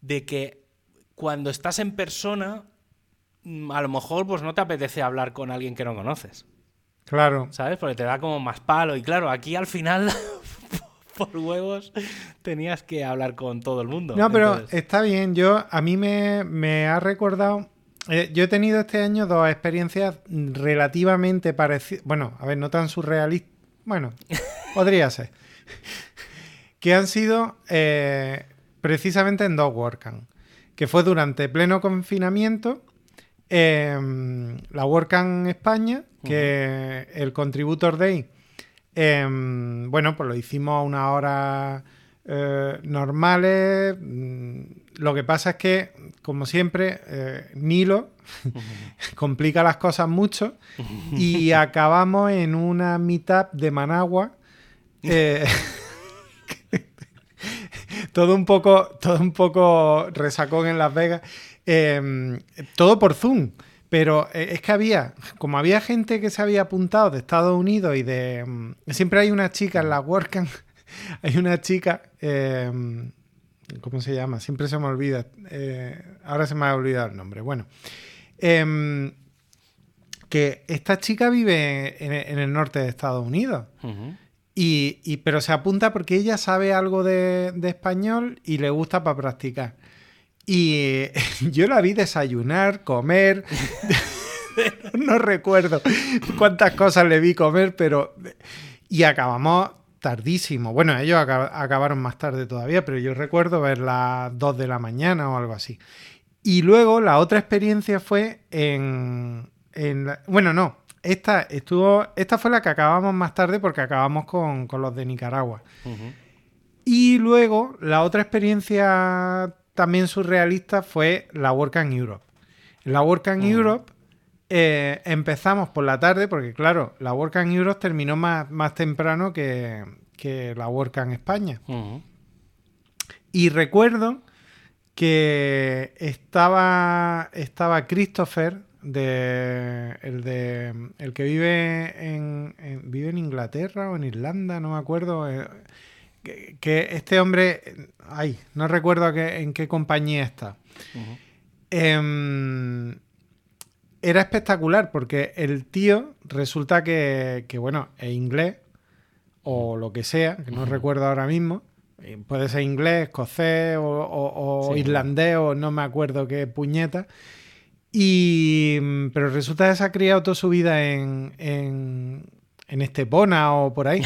de 0.00 0.24
que 0.24 0.57
cuando 1.18 1.50
estás 1.50 1.78
en 1.78 1.94
persona, 1.94 2.62
mm, 3.42 3.70
a 3.70 3.82
lo 3.82 3.88
mejor 3.88 4.26
pues 4.26 4.40
no 4.40 4.54
te 4.54 4.62
apetece 4.62 5.02
hablar 5.02 5.32
con 5.34 5.50
alguien 5.50 5.74
que 5.74 5.84
no 5.84 5.94
conoces. 5.94 6.46
Claro. 7.04 7.48
¿Sabes? 7.50 7.76
Porque 7.76 7.94
te 7.94 8.04
da 8.04 8.18
como 8.18 8.40
más 8.40 8.60
palo. 8.60 8.96
Y 8.96 9.02
claro, 9.02 9.30
aquí 9.30 9.56
al 9.56 9.66
final, 9.66 10.10
por 11.18 11.36
huevos, 11.36 11.92
tenías 12.42 12.82
que 12.82 13.04
hablar 13.04 13.34
con 13.34 13.60
todo 13.60 13.82
el 13.82 13.88
mundo. 13.88 14.16
No, 14.16 14.30
pero 14.30 14.62
está 14.70 15.02
bien. 15.02 15.34
Yo, 15.34 15.66
a 15.70 15.80
mí 15.82 15.96
me, 15.96 16.44
me 16.44 16.86
ha 16.86 17.00
recordado 17.00 17.68
eh, 18.08 18.30
yo 18.32 18.44
he 18.44 18.48
tenido 18.48 18.80
este 18.80 19.02
año 19.02 19.26
dos 19.26 19.48
experiencias 19.50 20.16
relativamente 20.28 21.52
parecidas. 21.52 22.04
Bueno, 22.04 22.32
a 22.40 22.46
ver, 22.46 22.56
no 22.56 22.70
tan 22.70 22.88
surrealistas. 22.88 23.50
Bueno, 23.84 24.14
podría 24.74 25.10
ser. 25.10 25.30
que 26.80 26.94
han 26.94 27.06
sido 27.06 27.56
eh, 27.68 28.46
precisamente 28.80 29.44
en 29.44 29.56
dos 29.56 29.74
WordCamp. 29.74 30.24
Que 30.78 30.86
fue 30.86 31.02
durante 31.02 31.48
pleno 31.48 31.80
confinamiento. 31.80 32.84
Em, 33.48 34.58
la 34.70 34.84
WordCamp 34.84 35.48
España, 35.48 36.04
que 36.22 37.08
el 37.14 37.32
Contributor 37.32 37.98
Day. 37.98 38.28
Em, 38.94 39.90
bueno, 39.90 40.16
pues 40.16 40.28
lo 40.28 40.36
hicimos 40.36 40.74
a 40.74 40.82
una 40.82 41.10
hora 41.10 41.82
eh, 42.26 42.78
normales. 42.84 43.96
Mm, 44.00 44.60
lo 44.98 45.14
que 45.14 45.24
pasa 45.24 45.50
es 45.50 45.56
que, 45.56 45.92
como 46.22 46.46
siempre, 46.46 47.00
eh, 47.08 47.50
Nilo 47.54 48.10
complica 49.16 49.64
las 49.64 49.78
cosas 49.78 50.08
mucho 50.08 50.58
y 51.10 51.50
acabamos 51.50 52.30
en 52.30 52.54
una 52.54 52.98
meetup 52.98 53.50
de 53.50 53.72
Managua. 53.72 54.30
Eh, 58.18 58.24
todo 58.24 58.34
un 58.34 58.44
poco, 58.44 58.88
todo 59.00 59.20
un 59.20 59.32
poco 59.32 60.08
resacón 60.10 60.66
en 60.66 60.78
Las 60.78 60.92
Vegas. 60.92 61.22
Em, 61.66 62.40
todo 62.76 62.98
por 62.98 63.14
Zoom. 63.14 63.52
Pero 63.88 64.28
es 64.34 64.60
que 64.60 64.72
había, 64.72 65.14
como 65.38 65.56
había 65.56 65.80
gente 65.80 66.20
que 66.20 66.28
se 66.28 66.42
había 66.42 66.62
apuntado 66.62 67.10
de 67.10 67.18
Estados 67.18 67.58
Unidos 67.58 67.96
y 67.96 68.02
de. 68.02 68.44
Mm, 68.46 68.74
siempre 68.88 69.20
hay 69.20 69.30
una 69.30 69.50
chica 69.50 69.80
en 69.80 69.88
la 69.88 70.00
WordCamp 70.00 70.48
hay 71.22 71.36
una 71.38 71.60
chica, 71.60 72.02
em, 72.20 73.12
¿cómo 73.80 74.00
se 74.00 74.14
llama? 74.14 74.40
Siempre 74.40 74.68
se 74.68 74.78
me 74.78 74.86
olvida. 74.86 75.26
Eh, 75.50 76.02
ahora 76.24 76.46
se 76.46 76.54
me 76.54 76.66
ha 76.66 76.74
olvidado 76.74 77.08
el 77.08 77.16
nombre. 77.16 77.40
Bueno, 77.40 77.66
em, 78.38 79.12
que 80.28 80.64
esta 80.68 80.98
chica 80.98 81.30
vive 81.30 82.04
en, 82.04 82.38
el 82.38 82.52
norte 82.52 82.80
de 82.80 82.88
Estados 82.88 83.26
Unidos. 83.26 83.64
Y, 84.60 85.18
pero 85.18 85.40
se 85.40 85.52
apunta 85.52 85.92
porque 85.92 86.16
ella 86.16 86.36
sabe 86.36 86.74
algo 86.74 87.04
de, 87.04 87.54
español 87.62 88.40
y 88.42 88.58
le 88.58 88.70
gusta 88.70 89.04
para 89.04 89.16
practicar. 89.16 89.76
Y 90.46 91.04
yo 91.52 91.68
la 91.68 91.80
vi 91.80 91.92
desayunar, 91.92 92.82
comer. 92.82 93.44
no 94.94 95.16
recuerdo 95.18 95.80
cuántas 96.36 96.72
cosas 96.72 97.06
le 97.06 97.20
vi 97.20 97.34
comer, 97.34 97.76
pero. 97.76 98.16
Y 98.88 99.04
acabamos 99.04 99.70
tardísimo. 100.00 100.72
Bueno, 100.72 100.98
ellos 100.98 101.20
acabaron 101.20 102.00
más 102.00 102.18
tarde 102.18 102.46
todavía, 102.46 102.84
pero 102.84 102.98
yo 102.98 103.14
recuerdo 103.14 103.60
ver 103.60 103.78
las 103.78 104.36
2 104.36 104.58
de 104.58 104.66
la 104.66 104.80
mañana 104.80 105.30
o 105.30 105.36
algo 105.36 105.52
así. 105.52 105.78
Y 106.42 106.62
luego 106.62 107.00
la 107.00 107.18
otra 107.18 107.38
experiencia 107.38 108.00
fue 108.00 108.40
en... 108.50 109.50
bueno, 110.26 110.52
no. 110.52 110.78
Esta, 111.02 111.42
estuvo, 111.42 112.06
esta 112.16 112.38
fue 112.38 112.50
la 112.50 112.60
que 112.60 112.68
acabamos 112.68 113.14
más 113.14 113.34
tarde 113.34 113.60
porque 113.60 113.80
acabamos 113.80 114.24
con, 114.24 114.66
los 114.70 114.94
de 114.94 115.06
Nicaragua. 115.06 115.62
Y 116.84 117.18
luego 117.18 117.76
la 117.80 118.02
otra 118.02 118.22
experiencia 118.22 119.54
también 119.74 120.08
surrealista 120.08 120.82
fue 120.82 121.28
la 121.32 121.52
Work 121.52 121.76
in 121.76 121.92
Europe. 121.92 122.24
La 122.84 123.02
Work 123.02 123.28
in 123.28 123.42
Europe 123.42 123.92
eh, 124.50 125.02
empezamos 125.04 125.68
por 125.68 125.84
la 125.84 126.00
tarde, 126.00 126.26
porque 126.26 126.54
claro, 126.54 126.94
la 127.00 127.12
WordCamp 127.12 127.52
Europe 127.52 127.80
terminó 127.80 128.16
más, 128.16 128.50
más 128.50 128.74
temprano 128.74 129.32
que, 129.32 129.84
que 130.16 130.54
la 130.54 130.68
WordCamp 130.68 131.12
España. 131.12 131.60
Y 133.30 133.50
recuerdo 133.50 134.22
que 134.94 135.92
estaba, 135.98 137.28
estaba 137.34 137.86
Christopher, 137.86 138.62
de, 138.92 139.96
el, 140.02 140.22
de, 140.22 140.90
el 140.98 141.12
que 141.12 141.22
vive 141.24 142.14
en, 142.14 142.54
vive 142.84 143.10
en 143.10 143.18
Inglaterra 143.18 143.90
o 143.90 143.96
en 143.96 144.04
Irlanda, 144.04 144.60
no 144.60 144.72
me 144.72 144.78
acuerdo. 144.78 145.28
Eh, 145.28 145.46
que, 146.60 146.88
este 146.92 147.20
hombre, 147.20 147.62
ay, 148.08 148.38
no 148.54 148.68
recuerdo 148.68 149.08
en 149.16 149.52
qué 149.52 149.68
compañía 149.68 150.24
está 150.24 150.56
era 154.02 154.20
espectacular 154.20 154.90
porque 154.90 155.32
el 155.36 155.64
tío 155.64 156.14
resulta 156.24 156.84
que, 156.84 157.44
bueno, 157.58 157.88
es 157.98 158.12
inglés 158.12 158.56
o 159.42 159.76
lo 159.76 159.92
que 159.92 160.04
sea, 160.04 160.36
que 160.36 160.50
no 160.50 160.64
recuerdo 160.66 161.06
ahora 161.06 161.26
mismo. 161.26 161.62
Eh, 162.02 162.18
puede 162.26 162.48
ser 162.48 162.62
inglés, 162.62 163.08
escocés 163.08 163.76
o, 163.80 164.72
irlandés 164.76 165.36
o 165.36 165.54
no 165.54 165.70
me 165.70 165.82
acuerdo 165.82 166.28
qué 166.28 166.46
puñeta. 166.46 167.06
Y, 167.92 168.78
pero 169.14 169.30
resulta 169.30 169.68
que 169.68 169.76
se 169.76 169.84
ha 169.84 169.92
criado 169.92 170.22
toda 170.22 170.34
su 170.34 170.48
vida 170.48 170.84
en, 170.84 171.34
en, 171.38 172.26
en 172.68 172.82
Estepona 172.82 173.54
o 173.54 173.72
por 173.72 173.88
ahí. 173.88 174.02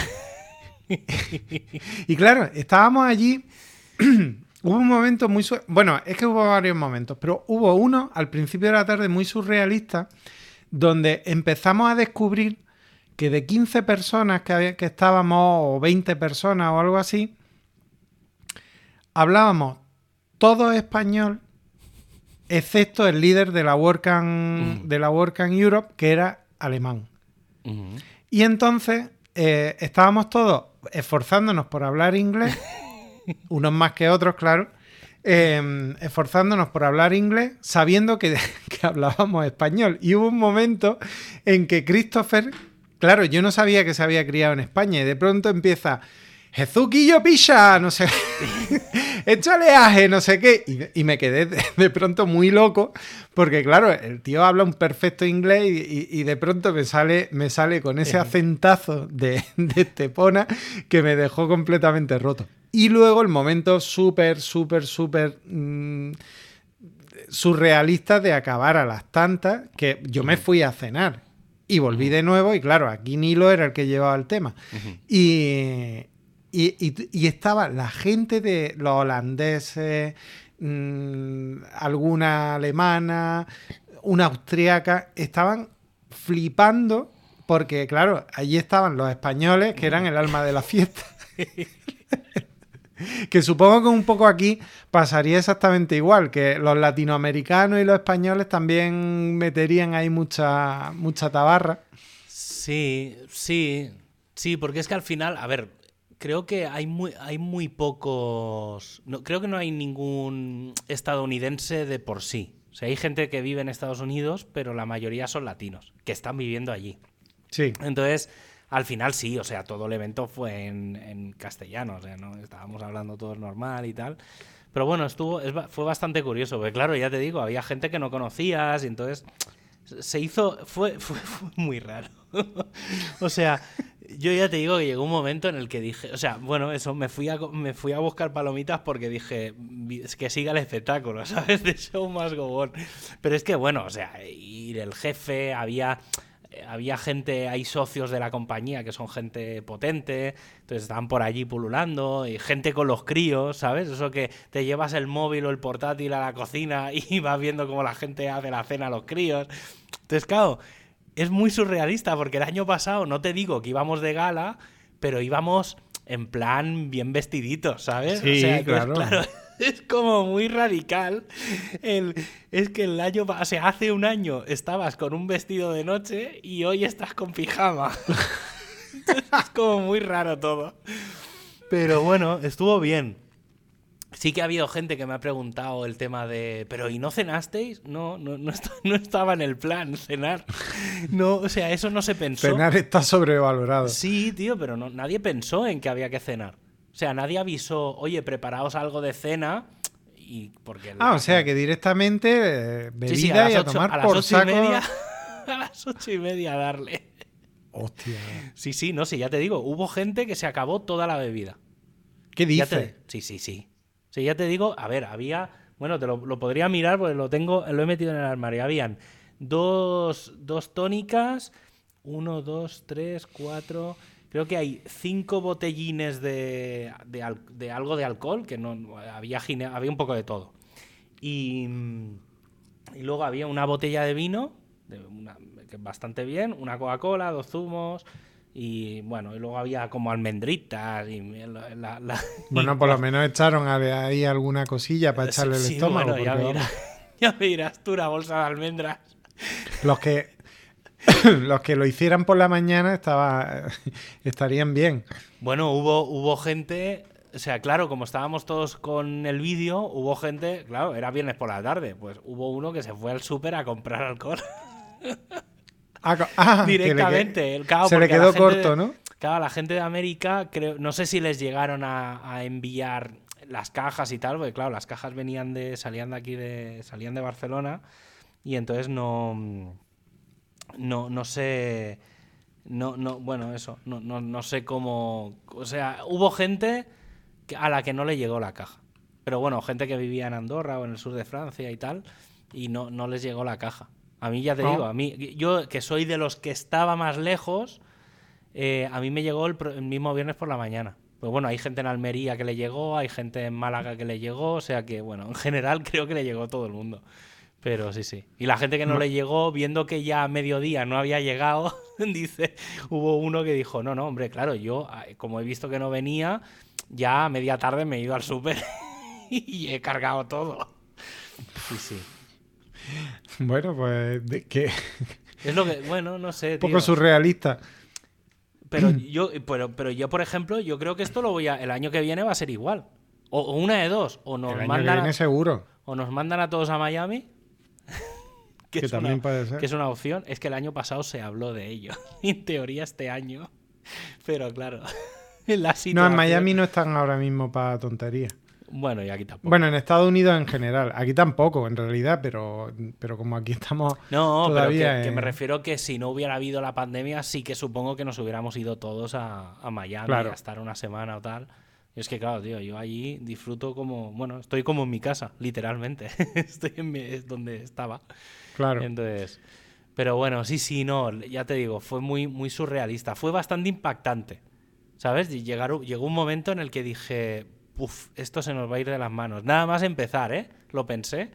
y 2.06 2.16
claro, 2.16 2.50
estábamos 2.54 3.06
allí 3.06 3.44
Hubo 4.62 4.76
un 4.76 4.86
momento 4.86 5.28
muy... 5.28 5.44
Bueno, 5.66 6.00
es 6.06 6.16
que 6.16 6.24
hubo 6.24 6.46
varios 6.46 6.76
momentos, 6.76 7.18
pero 7.20 7.44
hubo 7.48 7.74
uno 7.74 8.12
al 8.14 8.30
principio 8.30 8.68
de 8.68 8.74
la 8.74 8.86
tarde 8.86 9.08
muy 9.08 9.24
surrealista 9.24 10.08
donde 10.70 11.22
empezamos 11.26 11.90
a 11.90 11.96
descubrir 11.96 12.64
que 13.16 13.28
de 13.28 13.44
15 13.44 13.82
personas 13.82 14.42
que, 14.42 14.76
que 14.76 14.86
estábamos, 14.86 15.76
o 15.76 15.80
20 15.80 16.14
personas 16.16 16.70
o 16.70 16.78
algo 16.78 16.96
así, 16.96 17.36
hablábamos 19.14 19.78
todo 20.38 20.72
español, 20.72 21.40
excepto 22.52 23.08
el 23.08 23.20
líder 23.22 23.52
de 23.52 23.64
la 23.64 23.74
WordCamp, 23.74 24.84
de 24.84 24.98
la 24.98 25.08
WordCamp 25.08 25.54
Europe, 25.54 25.94
que 25.96 26.10
era 26.10 26.44
alemán. 26.58 27.08
Y 28.30 28.42
entonces 28.42 29.08
eh, 29.34 29.76
estábamos 29.80 30.28
todos 30.28 30.64
esforzándonos 30.92 31.66
por 31.66 31.82
hablar 31.82 32.14
inglés, 32.14 32.58
unos 33.48 33.72
más 33.72 33.92
que 33.92 34.10
otros, 34.10 34.34
claro, 34.34 34.70
eh, 35.24 35.94
esforzándonos 36.00 36.68
por 36.68 36.84
hablar 36.84 37.14
inglés, 37.14 37.52
sabiendo 37.60 38.18
que, 38.18 38.36
que 38.68 38.86
hablábamos 38.86 39.46
español. 39.46 39.98
Y 40.02 40.14
hubo 40.14 40.28
un 40.28 40.38
momento 40.38 40.98
en 41.46 41.66
que 41.66 41.86
Christopher, 41.86 42.50
claro, 42.98 43.24
yo 43.24 43.40
no 43.40 43.50
sabía 43.50 43.84
que 43.86 43.94
se 43.94 44.02
había 44.02 44.26
criado 44.26 44.52
en 44.52 44.60
España, 44.60 45.00
y 45.00 45.04
de 45.04 45.16
pronto 45.16 45.48
empieza. 45.48 46.00
Jesuquillo 46.52 47.22
picha, 47.22 47.78
no 47.78 47.90
sé, 47.90 48.06
échale 49.26 49.70
aje, 49.74 50.06
no 50.08 50.20
sé 50.20 50.38
qué. 50.38 50.64
Y, 50.94 51.00
y 51.00 51.04
me 51.04 51.16
quedé 51.16 51.46
de, 51.46 51.62
de 51.76 51.90
pronto 51.90 52.26
muy 52.26 52.50
loco, 52.50 52.92
porque 53.34 53.62
claro, 53.62 53.90
el 53.90 54.20
tío 54.20 54.44
habla 54.44 54.62
un 54.62 54.74
perfecto 54.74 55.24
inglés 55.24 55.64
y, 55.64 55.78
y- 55.80 56.20
y 56.20 56.22
de 56.24 56.36
pronto 56.36 56.72
me 56.74 56.84
sale, 56.84 57.28
me 57.32 57.48
sale 57.48 57.80
con 57.80 57.98
ese 57.98 58.18
acentazo 58.18 59.06
de, 59.06 59.42
de 59.56 59.80
Estepona 59.82 60.46
que 60.90 61.02
me 61.02 61.16
dejó 61.16 61.48
completamente 61.48 62.18
roto. 62.18 62.46
Y 62.70 62.88
luego 62.90 63.22
el 63.22 63.28
momento 63.28 63.80
súper, 63.80 64.40
súper, 64.40 64.86
súper 64.86 65.38
mm, 65.46 66.12
surrealista 67.28 68.20
de 68.20 68.32
acabar 68.32 68.76
a 68.76 68.84
las 68.86 69.10
tantas, 69.10 69.62
que 69.76 70.00
yo 70.04 70.22
me 70.22 70.36
fui 70.36 70.62
a 70.62 70.72
cenar 70.72 71.22
y 71.68 71.78
volví 71.78 72.08
de 72.08 72.22
nuevo 72.22 72.54
y 72.54 72.60
claro, 72.60 72.88
aquí 72.90 73.16
Nilo 73.16 73.50
era 73.50 73.64
el 73.66 73.72
que 73.72 73.86
llevaba 73.86 74.14
el 74.16 74.26
tema. 74.26 74.54
Y, 75.08 76.04
y, 76.52 77.26
estaba 77.26 77.68
la 77.68 77.88
gente 77.88 78.40
de 78.40 78.74
los 78.76 78.92
holandeses, 78.92 80.14
mm, 80.58 81.56
alguna 81.74 82.56
alemana, 82.56 83.46
una 84.02 84.26
austriaca, 84.26 85.10
estaban 85.16 85.70
flipando 86.10 87.10
porque, 87.46 87.86
claro, 87.86 88.26
allí 88.34 88.56
estaban 88.56 88.96
los 88.96 89.10
españoles, 89.10 89.74
que 89.74 89.86
eran 89.86 90.06
el 90.06 90.16
alma 90.16 90.44
de 90.44 90.52
la 90.52 90.62
fiesta. 90.62 91.02
que 93.30 93.42
supongo 93.42 93.82
que 93.82 93.88
un 93.88 94.04
poco 94.04 94.26
aquí 94.26 94.60
pasaría 94.90 95.38
exactamente 95.38 95.96
igual, 95.96 96.30
que 96.30 96.58
los 96.58 96.76
latinoamericanos 96.76 97.80
y 97.80 97.84
los 97.84 97.94
españoles 97.94 98.48
también 98.48 99.36
meterían 99.36 99.94
ahí 99.94 100.10
mucha, 100.10 100.92
mucha 100.92 101.30
tabarra. 101.30 101.80
Sí, 102.28 103.16
sí, 103.28 103.90
sí, 104.34 104.56
porque 104.56 104.80
es 104.80 104.88
que 104.88 104.94
al 104.94 105.02
final, 105.02 105.36
a 105.36 105.46
ver, 105.46 105.68
creo 106.22 106.46
que 106.46 106.68
hay 106.68 106.86
muy, 106.86 107.14
hay 107.18 107.36
muy 107.38 107.66
pocos, 107.68 109.02
no, 109.06 109.24
creo 109.24 109.40
que 109.40 109.48
no 109.48 109.56
hay 109.56 109.72
ningún 109.72 110.72
estadounidense 110.86 111.84
de 111.84 111.98
por 111.98 112.22
sí. 112.22 112.54
O 112.70 112.74
sea, 112.74 112.86
hay 112.86 112.94
gente 112.94 113.28
que 113.28 113.42
vive 113.42 113.60
en 113.60 113.68
Estados 113.68 114.00
Unidos, 114.00 114.46
pero 114.50 114.72
la 114.72 114.86
mayoría 114.86 115.26
son 115.26 115.44
latinos, 115.44 115.92
que 116.04 116.12
están 116.12 116.36
viviendo 116.36 116.70
allí. 116.70 117.00
Sí. 117.50 117.72
Entonces, 117.82 118.30
al 118.70 118.84
final 118.84 119.14
sí, 119.14 119.36
o 119.36 119.42
sea, 119.42 119.64
todo 119.64 119.86
el 119.86 119.92
evento 119.94 120.28
fue 120.28 120.66
en, 120.66 120.94
en 120.94 121.32
castellano, 121.32 121.96
o 121.96 122.00
sea, 122.00 122.16
no 122.16 122.36
estábamos 122.36 122.84
hablando 122.84 123.16
todos 123.16 123.40
normal 123.40 123.84
y 123.84 123.92
tal. 123.92 124.16
Pero 124.72 124.86
bueno, 124.86 125.04
estuvo, 125.04 125.40
es 125.40 125.52
fue 125.70 125.84
bastante 125.84 126.22
curioso, 126.22 126.58
porque 126.58 126.72
claro, 126.72 126.94
ya 126.94 127.10
te 127.10 127.18
digo, 127.18 127.40
había 127.40 127.64
gente 127.64 127.90
que 127.90 127.98
no 127.98 128.12
conocías 128.12 128.84
y 128.84 128.86
entonces 128.86 129.24
se 129.84 130.20
hizo, 130.20 130.58
fue, 130.66 130.98
fue, 130.98 131.16
muy 131.56 131.80
raro. 131.80 132.08
o 133.20 133.28
sea, 133.28 133.62
yo 134.18 134.32
ya 134.32 134.48
te 134.48 134.56
digo 134.56 134.78
que 134.78 134.86
llegó 134.86 135.04
un 135.04 135.10
momento 135.10 135.48
en 135.48 135.56
el 135.56 135.68
que 135.68 135.80
dije, 135.80 136.10
o 136.12 136.16
sea, 136.16 136.36
bueno, 136.36 136.72
eso, 136.72 136.94
me 136.94 137.08
fui 137.08 137.28
a, 137.28 137.36
me 137.38 137.74
fui 137.74 137.92
a 137.92 137.98
buscar 137.98 138.32
palomitas 138.32 138.80
porque 138.80 139.08
dije, 139.08 139.54
"Vi- 139.56 140.02
es 140.02 140.16
que 140.16 140.30
siga 140.30 140.52
el 140.52 140.58
espectáculo, 140.58 141.24
¿sabes? 141.26 141.62
De 141.62 141.74
show 141.74 142.08
más 142.08 142.34
go 142.34 142.46
on. 142.58 142.72
Pero 143.20 143.34
es 143.36 143.44
que, 143.44 143.54
bueno, 143.54 143.84
o 143.84 143.90
sea, 143.90 144.12
ir 144.24 144.78
el 144.78 144.94
jefe, 144.94 145.54
había 145.54 145.98
había 146.68 146.96
gente, 146.96 147.48
hay 147.48 147.64
socios 147.64 148.10
de 148.10 148.20
la 148.20 148.30
compañía 148.30 148.84
que 148.84 148.92
son 148.92 149.08
gente 149.08 149.62
potente, 149.62 150.34
entonces 150.60 150.82
estaban 150.82 151.08
por 151.08 151.22
allí 151.22 151.44
pululando, 151.44 152.26
y 152.26 152.38
gente 152.38 152.72
con 152.72 152.86
los 152.86 153.04
críos, 153.04 153.56
¿sabes? 153.56 153.88
Eso 153.88 154.10
que 154.10 154.30
te 154.50 154.64
llevas 154.64 154.92
el 154.92 155.06
móvil 155.06 155.46
o 155.46 155.50
el 155.50 155.58
portátil 155.58 156.12
a 156.12 156.20
la 156.20 156.32
cocina 156.32 156.90
y 156.92 157.20
vas 157.20 157.38
viendo 157.38 157.66
cómo 157.66 157.82
la 157.82 157.94
gente 157.94 158.28
hace 158.28 158.50
la 158.50 158.64
cena 158.64 158.86
a 158.86 158.90
los 158.90 159.04
críos. 159.04 159.46
Entonces, 160.02 160.26
claro, 160.26 160.58
es 161.16 161.30
muy 161.30 161.50
surrealista 161.50 162.16
porque 162.16 162.38
el 162.38 162.44
año 162.44 162.66
pasado, 162.66 163.06
no 163.06 163.20
te 163.20 163.32
digo 163.32 163.62
que 163.62 163.70
íbamos 163.70 164.00
de 164.00 164.12
gala, 164.12 164.58
pero 165.00 165.20
íbamos 165.20 165.76
en 166.06 166.26
plan 166.26 166.90
bien 166.90 167.12
vestiditos, 167.12 167.84
¿sabes? 167.84 168.20
Sí, 168.20 168.44
entonces, 168.44 168.64
claro. 168.64 169.22
Es 169.62 169.82
como 169.82 170.26
muy 170.26 170.48
radical. 170.48 171.24
El, 171.82 172.14
es 172.50 172.68
que 172.70 172.84
el 172.84 173.00
año, 173.00 173.24
o 173.28 173.44
sea, 173.44 173.68
hace 173.68 173.92
un 173.92 174.04
año 174.04 174.44
estabas 174.46 174.96
con 174.96 175.14
un 175.14 175.26
vestido 175.26 175.72
de 175.72 175.84
noche 175.84 176.40
y 176.42 176.64
hoy 176.64 176.84
estás 176.84 177.14
con 177.14 177.32
pijama. 177.32 177.92
Es 179.06 179.48
como 179.54 179.80
muy 179.80 180.00
raro 180.00 180.38
todo. 180.38 180.74
Pero 181.70 182.02
bueno, 182.02 182.38
estuvo 182.42 182.78
bien. 182.78 183.16
Sí 184.12 184.32
que 184.32 184.42
ha 184.42 184.44
habido 184.44 184.68
gente 184.68 184.98
que 184.98 185.06
me 185.06 185.14
ha 185.14 185.20
preguntado 185.20 185.86
el 185.86 185.96
tema 185.96 186.26
de, 186.26 186.66
pero 186.68 186.90
¿y 186.90 186.98
no 186.98 187.10
cenasteis? 187.10 187.82
No, 187.84 188.18
no, 188.18 188.36
no, 188.36 188.50
está- 188.52 188.70
no 188.84 188.94
estaba 188.94 189.32
en 189.32 189.40
el 189.40 189.56
plan 189.56 189.96
cenar. 189.96 190.44
No, 191.08 191.36
o 191.36 191.48
sea, 191.48 191.72
eso 191.72 191.88
no 191.90 192.02
se 192.02 192.14
pensó. 192.14 192.48
Cenar 192.48 192.76
está 192.76 193.02
sobrevalorado. 193.02 193.88
Sí, 193.88 194.32
tío, 194.32 194.56
pero 194.58 194.76
no, 194.76 194.90
nadie 194.90 195.18
pensó 195.18 195.66
en 195.66 195.80
que 195.80 195.88
había 195.88 196.10
que 196.10 196.20
cenar. 196.20 196.54
O 196.92 196.94
sea, 196.94 197.14
nadie 197.14 197.38
avisó, 197.38 197.96
oye, 197.96 198.22
preparaos 198.22 198.74
algo 198.74 199.00
de 199.00 199.12
cena. 199.12 199.66
Y 200.16 200.50
porque 200.64 200.94
Ah, 200.98 201.14
o 201.14 201.18
sea 201.18 201.42
que 201.44 201.54
directamente 201.54 202.30
eh, 202.86 202.90
bebida 202.94 203.08
Sí, 203.08 203.16
sí, 203.16 203.30
a 203.30 203.50
y 203.50 203.54
a 203.54 203.64
tomar 203.64 203.90
a 203.92 203.96
las 203.96 204.06
por 204.06 204.22
saco. 204.22 204.50
y 204.50 204.54
media. 204.54 204.82
A 205.46 205.56
las 205.58 205.84
ocho 205.88 206.12
y 206.12 206.18
media 206.18 206.54
darle. 206.54 207.02
Hostia. 207.72 208.52
Sí, 208.54 208.72
sí, 208.72 208.92
no, 208.92 209.04
sí, 209.04 209.18
ya 209.18 209.28
te 209.28 209.38
digo, 209.38 209.58
hubo 209.58 209.88
gente 209.88 210.24
que 210.24 210.36
se 210.36 210.46
acabó 210.46 210.82
toda 210.82 211.08
la 211.08 211.16
bebida. 211.16 211.58
¿Qué 212.36 212.46
dices? 212.46 212.68
te- 212.68 212.96
Sí, 213.08 213.20
sí, 213.22 213.38
sí. 213.40 213.68
Sí, 214.10 214.22
ya 214.22 214.36
te 214.36 214.46
digo, 214.46 214.74
a 214.78 214.86
ver, 214.86 215.04
había. 215.04 215.50
Bueno, 215.78 215.98
te 215.98 216.06
lo, 216.06 216.16
lo 216.24 216.38
podría 216.38 216.68
mirar 216.68 216.98
porque 216.98 217.14
lo 217.14 217.28
tengo, 217.28 217.66
lo 217.66 217.82
he 217.82 217.86
metido 217.86 218.12
en 218.12 218.18
el 218.18 218.24
armario. 218.24 218.62
Habían 218.62 218.98
dos, 219.40 220.32
dos 220.38 220.72
tónicas, 220.74 221.52
uno, 222.04 222.40
dos, 222.42 222.84
tres, 222.86 223.26
cuatro. 223.26 223.96
Creo 224.32 224.46
que 224.46 224.56
hay 224.56 224.82
cinco 224.86 225.40
botellines 225.42 226.20
de, 226.22 226.90
de, 227.06 227.22
al- 227.22 227.44
de 227.50 227.70
algo 227.70 227.96
de 227.96 228.04
alcohol, 228.06 228.46
que 228.46 228.56
no 228.58 228.96
había, 228.98 229.38
gine- 229.40 229.66
había 229.66 229.90
un 229.90 229.98
poco 229.98 230.14
de 230.14 230.24
todo. 230.24 230.52
Y, 231.20 231.66
mm, 231.68 232.16
y 232.96 233.02
luego 233.02 233.24
había 233.24 233.46
una 233.46 233.66
botella 233.66 234.02
de 234.04 234.14
vino, 234.14 234.52
de 234.88 235.00
una- 235.00 235.36
que 235.68 235.76
bastante 235.76 236.24
bien, 236.24 236.54
una 236.58 236.78
Coca-Cola, 236.78 237.30
dos 237.30 237.46
zumos. 237.48 238.04
Y 238.54 239.00
bueno, 239.02 239.34
y 239.34 239.38
luego 239.38 239.56
había 239.58 239.88
como 239.90 240.10
almendritas 240.10 241.08
y 241.08 241.20
la- 241.20 241.74
la- 241.74 242.00
la- 242.00 242.20
Bueno, 242.50 242.78
por 242.78 242.88
lo 242.88 242.98
menos 242.98 243.26
echaron 243.26 243.68
ahí 243.68 244.24
alguna 244.24 244.64
cosilla 244.64 245.14
para 245.14 245.28
echarle 245.30 245.56
el 245.56 245.62
Sí, 245.62 245.74
estómago. 245.74 246.10
bueno, 246.12 246.24
ya, 246.24 246.36
dirás, 246.36 246.72
ya 247.20 247.36
me 247.38 247.46
dirás 247.46 247.84
tú 247.84 247.92
una 247.92 248.08
bolsa 248.08 248.38
de 248.40 248.44
almendras. 248.46 248.98
los 249.82 249.98
que 249.98 250.36
los 251.24 251.60
que 251.60 251.76
lo 251.76 251.86
hicieran 251.86 252.24
por 252.24 252.36
la 252.36 252.48
mañana 252.48 252.94
estaba, 252.94 253.64
estarían 254.24 254.74
bien. 254.74 255.04
Bueno, 255.40 255.72
hubo, 255.72 256.02
hubo 256.04 256.36
gente, 256.36 257.04
o 257.34 257.38
sea, 257.38 257.60
claro, 257.60 257.88
como 257.88 258.04
estábamos 258.04 258.46
todos 258.46 258.76
con 258.76 259.26
el 259.26 259.40
vídeo, 259.40 259.80
hubo 259.80 260.14
gente, 260.16 260.64
claro, 260.66 260.94
era 260.94 261.10
viernes 261.10 261.34
por 261.36 261.48
la 261.48 261.62
tarde, 261.62 261.94
pues 261.94 262.18
hubo 262.24 262.52
uno 262.52 262.72
que 262.72 262.82
se 262.82 262.92
fue 262.94 263.10
al 263.12 263.22
súper 263.22 263.54
a 263.54 263.64
comprar 263.64 264.02
alcohol 264.02 264.40
Ah, 266.04 266.16
ah, 266.36 266.64
directamente. 266.66 267.54
El- 267.54 267.64
claro, 267.64 267.88
se 267.88 267.96
le 267.98 268.08
quedó 268.08 268.32
de- 268.32 268.38
corto, 268.38 268.74
¿no? 268.74 268.92
Claro, 269.20 269.38
la 269.38 269.50
gente 269.50 269.74
de 269.74 269.80
América, 269.80 270.48
creo, 270.50 270.74
no 270.78 270.90
sé 270.90 271.06
si 271.06 271.20
les 271.20 271.38
llegaron 271.38 271.84
a, 271.84 272.28
a 272.34 272.42
enviar 272.42 273.12
las 273.46 273.70
cajas 273.70 274.10
y 274.10 274.18
tal, 274.18 274.36
porque 274.38 274.52
claro, 274.52 274.70
las 274.70 274.86
cajas 274.86 275.14
venían 275.14 275.54
de, 275.54 275.76
salían 275.76 276.10
de 276.10 276.16
aquí 276.16 276.34
de, 276.34 276.80
salían 276.82 277.14
de 277.14 277.20
Barcelona 277.20 277.82
y 278.42 278.56
entonces 278.56 278.88
no, 278.88 279.76
no, 280.78 281.10
no 281.10 281.24
sé, 281.24 281.98
no, 282.64 282.96
no, 282.96 283.18
bueno, 283.18 283.54
eso, 283.54 283.78
no, 283.84 284.00
no, 284.00 284.20
no 284.20 284.42
sé 284.42 284.64
cómo, 284.64 285.34
o 285.46 285.64
sea, 285.64 285.98
hubo 286.06 286.30
gente 286.30 286.86
a 287.56 287.68
la 287.68 287.82
que 287.82 287.92
no 287.92 288.04
le 288.04 288.16
llegó 288.16 288.40
la 288.40 288.52
caja, 288.54 288.80
pero 289.24 289.40
bueno, 289.40 289.60
gente 289.62 289.86
que 289.88 289.96
vivía 289.96 290.26
en 290.26 290.34
Andorra 290.34 290.78
o 290.78 290.84
en 290.84 290.92
el 290.92 290.98
sur 290.98 291.14
de 291.14 291.24
Francia 291.24 291.70
y 291.70 291.76
tal, 291.76 292.04
y 292.52 292.68
no, 292.68 292.90
no 292.90 293.08
les 293.08 293.22
llegó 293.22 293.44
la 293.44 293.58
caja. 293.58 293.88
A 294.20 294.30
mí 294.30 294.42
ya 294.42 294.54
te 294.54 294.62
No. 294.62 294.70
digo, 294.70 294.84
a 294.84 294.92
mí, 294.92 295.34
yo 295.36 295.68
que 295.68 295.80
soy 295.80 296.04
de 296.04 296.16
los 296.18 296.36
que 296.36 296.50
estaba 296.52 296.94
más 296.96 297.18
lejos, 297.18 297.80
eh, 298.54 298.88
a 298.92 299.00
mí 299.00 299.10
me 299.10 299.22
llegó 299.22 299.46
el, 299.46 299.56
el 299.74 299.82
mismo 299.82 300.14
viernes 300.14 300.36
por 300.36 300.48
la 300.48 300.56
mañana. 300.56 300.96
Pues 301.18 301.30
bueno, 301.32 301.48
hay 301.48 301.58
gente 301.58 301.80
en 301.80 301.86
Almería 301.86 302.36
que 302.36 302.44
le 302.44 302.54
llegó, 302.56 302.96
hay 302.98 303.08
gente 303.08 303.44
en 303.46 303.54
Málaga 303.54 303.96
que 303.96 304.04
le 304.04 304.18
llegó, 304.18 304.54
o 304.54 304.60
sea 304.60 304.84
que, 304.84 305.00
bueno, 305.00 305.26
en 305.26 305.34
general 305.34 305.82
creo 305.90 306.06
que 306.06 306.14
le 306.14 306.24
llegó 306.24 306.48
todo 306.48 306.66
el 306.66 306.72
mundo. 306.72 307.02
Pero 307.62 307.92
sí, 307.92 308.02
sí. 308.02 308.24
Y 308.38 308.46
la 308.46 308.56
gente 308.58 308.76
que 308.76 308.86
no 308.86 308.98
le 308.98 309.10
llegó, 309.10 309.52
viendo 309.52 309.86
que 309.86 310.02
ya 310.02 310.24
a 310.24 310.28
mediodía 310.28 310.84
no 310.84 310.98
había 310.98 311.20
llegado, 311.20 311.78
dice, 311.98 312.56
hubo 312.90 313.16
uno 313.18 313.44
que 313.44 313.52
dijo, 313.54 313.82
no, 313.84 313.94
no, 313.94 314.06
hombre, 314.08 314.30
claro, 314.30 314.54
yo, 314.56 314.88
ah, 314.90 315.04
como 315.16 315.40
he 315.40 315.44
visto 315.44 315.68
que 315.68 315.78
no 315.78 315.88
venía, 315.88 316.42
ya 316.88 317.24
a 317.24 317.28
media 317.28 317.58
tarde 317.58 317.84
me 317.84 317.96
he 317.96 318.00
ido 318.00 318.14
al 318.16 318.22
súper 318.22 318.56
y 319.30 319.68
he 319.72 319.80
cargado 319.80 320.26
todo. 320.26 320.66
Sí, 321.68 321.76
sí. 321.76 321.98
Bueno, 323.38 323.76
pues 323.76 324.24
de- 324.26 324.42
que 324.44 324.68
Es 325.44 325.54
lo 325.54 325.64
que, 325.64 325.80
bueno, 325.88 326.18
no 326.18 326.32
sé. 326.32 326.54
un 326.54 326.58
poco 326.60 326.72
tío. 326.72 326.80
surrealista. 326.80 327.58
Pero 328.68 328.90
yo, 328.96 329.30
pero, 329.46 329.74
pero 329.74 329.90
yo, 329.90 330.08
por 330.08 330.20
ejemplo, 330.20 330.58
yo 330.60 330.78
creo 330.78 330.96
que 330.96 331.02
esto 331.04 331.22
lo 331.22 331.30
voy 331.30 331.46
a. 331.48 331.62
El 331.62 331.70
año 331.70 331.90
que 331.90 332.00
viene 332.00 332.22
va 332.22 332.32
a 332.32 332.36
ser 332.36 332.50
igual. 332.50 332.86
O, 333.30 333.40
o 333.40 333.56
una 333.56 333.76
de 333.82 333.88
dos. 333.88 334.20
O 334.24 334.36
nos 334.38 334.52
El 334.52 334.58
año 334.58 334.62
que 334.62 334.68
mandan. 334.68 334.94
viene 334.96 335.08
a, 335.10 335.12
seguro. 335.12 335.66
o 335.84 335.94
nos 335.96 336.10
mandan 336.10 336.40
a 336.40 336.50
todos 336.50 336.70
a 336.70 336.78
Miami. 336.78 337.28
Que 338.80 338.86
es 338.86 338.90
también 338.90 339.14
una, 339.14 339.22
puede 339.22 339.46
ser. 339.46 339.58
que 339.58 339.66
es 339.66 339.72
una 339.72 339.88
opción. 339.88 340.24
Es 340.26 340.40
que 340.40 340.48
el 340.48 340.54
año 340.54 340.72
pasado 340.72 341.02
se 341.02 341.20
habló 341.22 341.52
de 341.52 341.68
ello. 341.68 341.92
en 342.22 342.44
teoría 342.44 342.84
este 342.84 343.10
año. 343.10 343.50
Pero 344.26 344.52
claro. 344.52 344.80
en 345.46 345.62
la 345.62 345.70
No, 345.70 345.74
situación- 345.76 346.10
en 346.12 346.16
Miami 346.16 346.54
no 346.54 346.64
están 346.64 346.96
ahora 346.96 347.16
mismo 347.16 347.50
para 347.52 347.78
tonterías. 347.78 348.34
Bueno, 348.74 349.04
y 349.04 349.10
aquí 349.10 349.26
tampoco. 349.26 349.50
Bueno, 349.50 349.66
en 349.66 349.74
Estados 349.74 350.08
Unidos 350.08 350.34
en 350.40 350.46
general. 350.46 350.92
Aquí 350.94 351.12
tampoco, 351.12 351.66
en 351.66 351.76
realidad, 351.76 352.20
pero, 352.22 352.72
pero 352.98 353.18
como 353.18 353.36
aquí 353.36 353.52
estamos 353.52 353.92
No, 354.10 354.44
pero 354.48 354.70
que, 354.70 354.78
todavía. 354.78 355.02
que 355.02 355.10
me 355.10 355.20
refiero 355.20 355.62
que 355.62 355.76
si 355.76 355.98
no 355.98 356.08
hubiera 356.08 356.36
habido 356.36 356.62
la 356.62 356.74
pandemia, 356.74 357.22
sí 357.22 357.42
que 357.42 357.54
supongo 357.54 357.96
que 357.96 358.06
nos 358.06 358.18
hubiéramos 358.18 358.56
ido 358.56 358.78
todos 358.78 359.14
a, 359.14 359.56
a 359.60 359.70
Miami 359.70 360.06
Claro. 360.06 360.30
a 360.30 360.34
estar 360.34 360.58
una 360.58 360.74
semana 360.74 361.18
o 361.18 361.20
tal. 361.20 361.48
Y 361.94 362.00
es 362.00 362.08
que, 362.08 362.18
claro, 362.18 362.40
tío, 362.40 362.60
yo 362.60 362.78
allí 362.78 363.18
disfruto 363.20 363.74
como. 363.74 364.10
Bueno, 364.12 364.38
estoy 364.38 364.62
como 364.62 364.84
en 364.84 364.88
mi 364.90 365.00
casa, 365.00 365.32
literalmente. 365.38 366.06
estoy 366.34 366.72
en 366.76 366.92
mi- 366.92 367.00
es 367.00 367.26
donde 367.28 367.62
estaba. 367.62 368.00
Claro. 368.56 368.82
Entonces. 368.82 369.40
Pero 369.94 370.16
bueno, 370.16 370.44
sí, 370.44 370.58
sí, 370.58 370.84
no, 370.84 371.10
ya 371.12 371.44
te 371.44 371.54
digo, 371.54 371.80
fue 371.80 372.00
muy, 372.00 372.26
muy 372.26 372.48
surrealista. 372.50 373.14
Fue 373.14 373.30
bastante 373.30 373.68
impactante. 373.68 374.40
¿Sabes? 374.96 375.32
Y 375.34 375.42
llegaron- 375.42 375.82
llegó 375.84 376.06
un 376.06 376.14
momento 376.14 376.52
en 376.52 376.60
el 376.60 376.70
que 376.70 376.82
dije, 376.82 377.46
uff, 377.76 378.08
esto 378.14 378.40
se 378.40 378.54
nos 378.54 378.70
va 378.70 378.76
a 378.76 378.80
ir 378.80 378.88
de 378.88 378.98
las 378.98 379.10
manos. 379.10 379.44
Nada 379.44 379.66
más 379.66 379.82
empezar, 379.82 380.32
¿eh? 380.32 380.48
Lo 380.70 380.86
pensé 380.86 381.30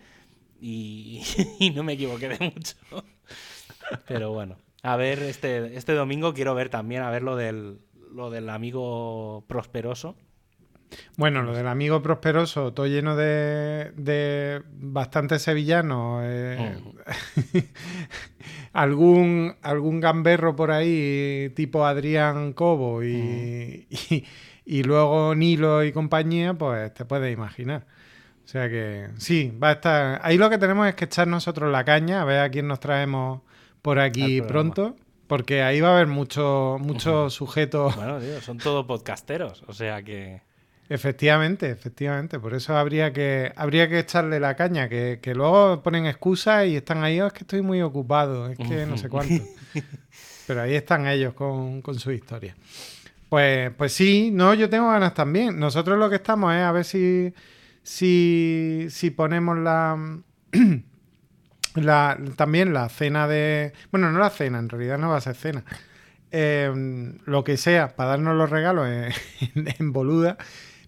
y, 0.61 1.21
y 1.59 1.69
no 1.71 1.83
me 1.83 1.93
equivoqué 1.93 2.29
de 2.29 2.39
mucho. 2.39 2.75
Pero 4.07 4.31
bueno, 4.31 4.57
a 4.83 4.95
ver, 4.95 5.19
este, 5.23 5.75
este 5.75 5.93
domingo 5.93 6.33
quiero 6.33 6.55
ver 6.55 6.69
también, 6.69 7.01
a 7.03 7.09
ver 7.11 7.23
lo 7.23 7.35
del, 7.35 7.79
lo 8.13 8.29
del 8.29 8.49
amigo 8.49 9.45
prosperoso. 9.47 10.15
Bueno, 11.17 11.43
lo 11.43 11.53
del 11.53 11.67
amigo 11.67 12.01
prosperoso, 12.01 12.73
todo 12.73 12.87
lleno 12.87 13.15
de, 13.15 13.91
de 13.95 14.61
bastantes 14.71 15.41
sevillanos. 15.41 16.21
eh, 16.25 16.77
algún, 18.73 19.55
algún 19.61 19.99
gamberro 19.99 20.55
por 20.55 20.71
ahí, 20.71 21.51
tipo 21.55 21.85
Adrián 21.85 22.53
Cobo 22.53 23.03
y, 23.03 23.87
y, 24.09 24.25
y 24.65 24.83
luego 24.83 25.35
Nilo 25.35 25.83
y 25.83 25.91
compañía, 25.91 26.53
pues 26.53 26.93
te 26.93 27.05
puedes 27.05 27.33
imaginar. 27.33 27.85
O 28.45 28.47
sea 28.49 28.69
que 28.69 29.09
sí, 29.17 29.51
va 29.61 29.69
a 29.69 29.71
estar. 29.73 30.21
Ahí 30.23 30.37
lo 30.37 30.49
que 30.49 30.57
tenemos 30.57 30.87
es 30.87 30.95
que 30.95 31.05
echar 31.05 31.27
nosotros 31.27 31.69
la 31.69 31.83
caña, 31.83 32.21
a 32.21 32.25
ver 32.25 32.39
a 32.39 32.49
quién 32.49 32.67
nos 32.67 32.79
traemos 32.79 33.41
por 33.81 33.99
aquí 33.99 34.41
pronto. 34.41 34.95
Porque 35.27 35.61
ahí 35.61 35.81
va 35.81 35.89
a 35.89 35.95
haber 35.95 36.07
muchos 36.07 36.79
muchos 36.79 37.33
sujetos 37.33 37.93
Bueno, 37.97 38.19
tío, 38.19 38.39
son 38.41 38.57
todos 38.57 38.85
podcasteros, 38.85 39.63
o 39.67 39.73
sea 39.73 40.01
que... 40.01 40.41
Efectivamente, 40.89 41.69
efectivamente. 41.69 42.39
Por 42.39 42.53
eso 42.53 42.75
habría 42.77 43.11
que, 43.11 43.51
habría 43.55 43.89
que 43.89 43.99
echarle 43.99 44.39
la 44.39 44.55
caña, 44.55 44.87
que, 44.87 45.19
que 45.21 45.35
luego 45.35 45.83
ponen 45.83 46.05
excusas 46.05 46.65
y 46.67 46.77
están 46.77 47.03
ahí, 47.03 47.19
"Oh, 47.19 47.27
es 47.27 47.33
que 47.33 47.39
estoy 47.39 47.61
muy 47.61 47.81
ocupado, 47.81 48.47
es 48.49 48.57
que 48.57 48.85
no 48.85 48.95
sé 48.97 49.09
cuánto. 49.09 49.43
Pero 50.47 50.61
ahí 50.61 50.75
están 50.75 51.05
ellos 51.07 51.33
con, 51.33 51.81
con 51.81 51.99
su 51.99 52.11
historia. 52.11 52.55
Pues, 53.27 53.71
pues 53.77 53.91
sí, 53.91 54.31
no, 54.31 54.53
yo 54.53 54.69
tengo 54.69 54.89
ganas 54.89 55.13
también. 55.13 55.59
Nosotros 55.59 55.99
lo 55.99 56.09
que 56.09 56.15
estamos 56.15 56.53
es 56.55 56.61
a 56.61 56.71
ver 56.71 56.85
si, 56.85 57.33
si, 57.83 58.87
si 58.89 59.09
ponemos 59.09 59.57
la, 59.57 59.97
la 61.75 62.17
también 62.35 62.73
la 62.73 62.89
cena 62.89 63.27
de. 63.27 63.73
Bueno, 63.91 64.11
no 64.11 64.19
la 64.19 64.29
cena, 64.29 64.59
en 64.59 64.69
realidad 64.69 64.97
no 64.97 65.09
va 65.09 65.17
a 65.17 65.21
ser 65.21 65.35
cena. 65.35 65.63
Eh, 66.31 66.71
lo 67.25 67.43
que 67.43 67.57
sea, 67.57 67.95
para 67.95 68.11
darnos 68.11 68.35
los 68.35 68.49
regalos 68.49 68.87
en, 68.87 69.11
en- 69.55 69.75
en 69.79 69.91
boluda. 69.93 70.37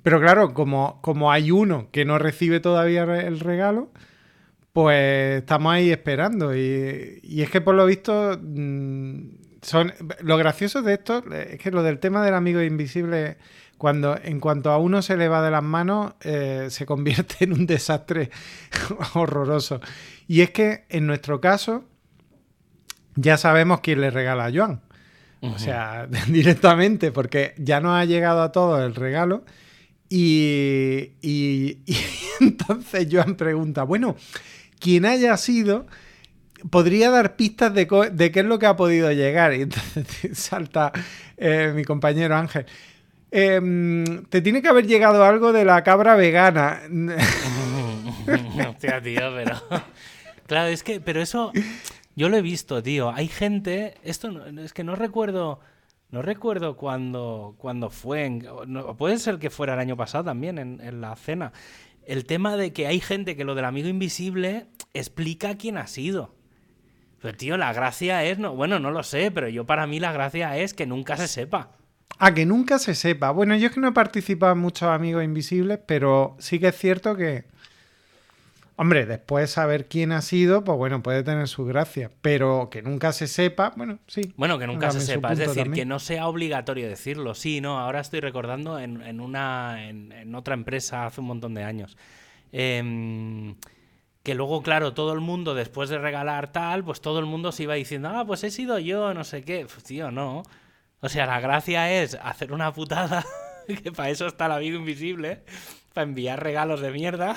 Pero 0.03 0.19
claro, 0.19 0.53
como, 0.53 0.99
como 1.01 1.31
hay 1.31 1.51
uno 1.51 1.87
que 1.91 2.05
no 2.05 2.17
recibe 2.19 2.59
todavía 2.59 3.03
el 3.03 3.39
regalo, 3.39 3.91
pues 4.73 5.39
estamos 5.39 5.73
ahí 5.73 5.91
esperando. 5.91 6.55
Y, 6.55 7.19
y 7.23 7.41
es 7.41 7.49
que 7.49 7.61
por 7.61 7.75
lo 7.75 7.85
visto, 7.85 8.39
mm, 8.41 9.19
son 9.61 9.93
lo 10.21 10.37
gracioso 10.37 10.81
de 10.81 10.93
esto 10.93 11.23
es 11.31 11.59
que 11.59 11.71
lo 11.71 11.83
del 11.83 11.99
tema 11.99 12.23
del 12.23 12.33
amigo 12.33 12.61
invisible, 12.61 13.37
cuando 13.77 14.17
en 14.21 14.39
cuanto 14.39 14.71
a 14.71 14.77
uno 14.77 15.01
se 15.01 15.17
le 15.17 15.27
va 15.27 15.41
de 15.41 15.51
las 15.51 15.63
manos, 15.63 16.13
eh, 16.21 16.67
se 16.69 16.85
convierte 16.85 17.43
en 17.43 17.53
un 17.53 17.65
desastre 17.65 18.29
horroroso. 19.13 19.81
Y 20.27 20.41
es 20.41 20.51
que 20.51 20.85
en 20.89 21.07
nuestro 21.07 21.41
caso, 21.41 21.83
ya 23.15 23.37
sabemos 23.37 23.81
quién 23.81 24.01
le 24.01 24.11
regala 24.11 24.45
a 24.45 24.51
Joan. 24.53 24.81
O 25.41 25.57
sea, 25.57 26.07
directamente, 26.27 27.11
porque 27.11 27.53
ya 27.57 27.79
nos 27.79 27.93
ha 27.93 28.05
llegado 28.05 28.41
a 28.41 28.51
todos 28.51 28.81
el 28.81 28.95
regalo. 28.95 29.43
Y, 30.09 31.11
y- 31.21 31.77
y 31.85 31.97
entonces 32.41 33.07
Joan 33.11 33.35
pregunta, 33.35 33.83
bueno, 33.83 34.15
quien 34.79 35.05
haya 35.05 35.37
sido, 35.37 35.85
podría 36.69 37.09
dar 37.11 37.35
pistas 37.35 37.73
de, 37.73 37.87
qué 37.87 38.39
es 38.39 38.45
lo 38.45 38.57
que 38.59 38.65
ha 38.65 38.75
podido 38.75 39.11
llegar. 39.11 39.53
Y 39.53 39.61
entonces 39.63 40.05
salta 40.37 40.91
eh, 41.37 41.71
mi 41.75 41.83
compañero 41.83 42.35
Ángel. 42.35 42.65
Em, 43.31 44.23
te 44.25 44.41
tiene 44.41 44.61
que 44.61 44.69
haber 44.69 44.87
llegado 44.87 45.23
algo 45.23 45.53
de 45.53 45.63
la 45.63 45.83
cabra 45.83 46.15
vegana. 46.15 46.81
Hostia, 48.69 49.01
tío, 49.01 49.21
pero. 49.35 49.61
Claro, 50.47 50.69
es 50.69 50.83
que, 50.83 50.99
pero 50.99 51.21
eso. 51.21 51.51
Yo 52.15 52.27
lo 52.29 52.37
he 52.37 52.41
visto, 52.41 52.81
tío. 52.81 53.11
Hay 53.11 53.27
gente. 53.27 53.93
Esto 54.03 54.31
es 54.47 54.73
que 54.73 54.83
no 54.83 54.95
recuerdo. 54.95 55.59
No 56.11 56.21
recuerdo 56.23 56.75
cuándo, 56.75 57.55
cuándo 57.57 57.89
fue. 57.89 58.25
en- 58.25 58.47
no, 58.67 58.97
puede 58.97 59.17
ser 59.19 59.37
que 59.37 59.49
fuera 59.49 59.73
el 59.75 59.79
año 59.79 59.95
pasado 59.95 60.23
también, 60.23 60.57
en, 60.57 61.01
la 61.01 61.15
cena. 61.15 61.53
El 62.05 62.25
tema 62.25 62.57
de 62.57 62.73
que 62.73 62.87
hay 62.87 62.99
gente 62.99 63.35
que 63.35 63.43
lo 63.43 63.53
del 63.53 63.65
amigo 63.65 63.87
invisible 63.87 64.65
explica 64.93 65.55
quién 65.55 65.77
ha 65.77 65.85
sido. 65.85 66.33
Pero, 67.21 67.37
tío, 67.37 67.57
la 67.57 67.73
gracia 67.73 68.23
es. 68.23 68.39
No, 68.39 68.55
bueno, 68.55 68.79
no 68.79 68.89
lo 68.91 69.03
sé, 69.03 69.29
pero 69.29 69.49
yo 69.49 69.65
para 69.65 69.85
mí 69.85 69.99
la 69.99 70.11
gracia 70.11 70.57
es 70.57 70.73
que 70.73 70.87
nunca 70.87 71.17
se 71.17 71.27
sepa. 71.27 71.71
A 72.17 72.33
que 72.33 72.45
nunca 72.45 72.79
se 72.79 72.95
sepa. 72.95 73.29
Bueno, 73.29 73.55
yo 73.55 73.67
es 73.67 73.73
que 73.73 73.79
no 73.79 73.89
he 73.89 73.93
participado 73.93 74.53
en 74.53 74.59
muchos 74.59 74.89
amigos 74.89 75.23
invisibles, 75.23 75.79
pero 75.85 76.35
sí 76.39 76.59
que 76.59 76.69
es 76.69 76.77
cierto 76.77 77.15
que. 77.15 77.45
Hombre, 78.81 79.05
después 79.05 79.49
saber 79.51 79.89
quién 79.89 80.13
ha 80.13 80.21
sido, 80.21 80.63
pues 80.63 80.77
bueno, 80.77 81.03
puede 81.03 81.21
tener 81.21 81.49
su 81.49 81.65
gracia. 81.65 82.11
Pero 82.21 82.69
que 82.71 82.81
nunca 82.81 83.11
se 83.11 83.27
sepa, 83.27 83.73
bueno, 83.75 83.99
sí. 84.07 84.33
Bueno, 84.37 84.57
que 84.57 84.67
nunca 84.67 84.89
se 84.91 85.01
sepa, 85.01 85.33
es 85.33 85.39
decir, 85.39 85.63
también. 85.63 85.73
que 85.73 85.85
no 85.85 85.99
sea 85.99 86.29
obligatorio 86.29 86.87
decirlo. 86.87 87.35
Sí, 87.35 87.59
no, 87.59 87.77
ahora 87.77 87.99
estoy 87.99 88.21
recordando 88.21 88.79
en, 88.79 89.01
en 89.01 89.19
una 89.19 89.89
en, 89.89 90.13
en 90.13 90.33
otra 90.33 90.53
empresa 90.53 91.05
hace 91.05 91.19
un 91.19 91.27
montón 91.27 91.55
de 91.55 91.65
años. 91.65 91.97
Em, 92.53 93.57
que 94.23 94.33
luego, 94.33 94.63
claro, 94.63 94.93
todo 94.93 95.11
el 95.11 95.19
mundo, 95.19 95.55
después 95.55 95.89
de 95.89 95.97
regalar 95.97 96.53
tal, 96.53 96.85
pues 96.85 97.01
todo 97.01 97.19
el 97.19 97.25
mundo 97.25 97.51
se 97.51 97.63
iba 97.63 97.73
diciendo, 97.73 98.07
ah, 98.07 98.23
pues 98.25 98.45
he 98.45 98.49
sido 98.49 98.79
yo, 98.79 99.13
no 99.13 99.25
sé 99.25 99.43
qué. 99.43 99.67
Pues, 99.69 99.83
tío, 99.83 100.09
no. 100.09 100.43
O 101.01 101.09
sea, 101.09 101.25
la 101.25 101.41
gracia 101.41 101.91
es 102.01 102.15
hacer 102.15 102.53
una 102.53 102.73
putada, 102.73 103.25
que 103.83 103.91
para 103.91 104.09
eso 104.09 104.25
está 104.25 104.45
el 104.45 104.53
amigo 104.53 104.77
invisible, 104.77 105.43
para 105.93 106.07
enviar 106.07 106.41
regalos 106.41 106.79
de 106.79 106.91
mierda. 106.91 107.35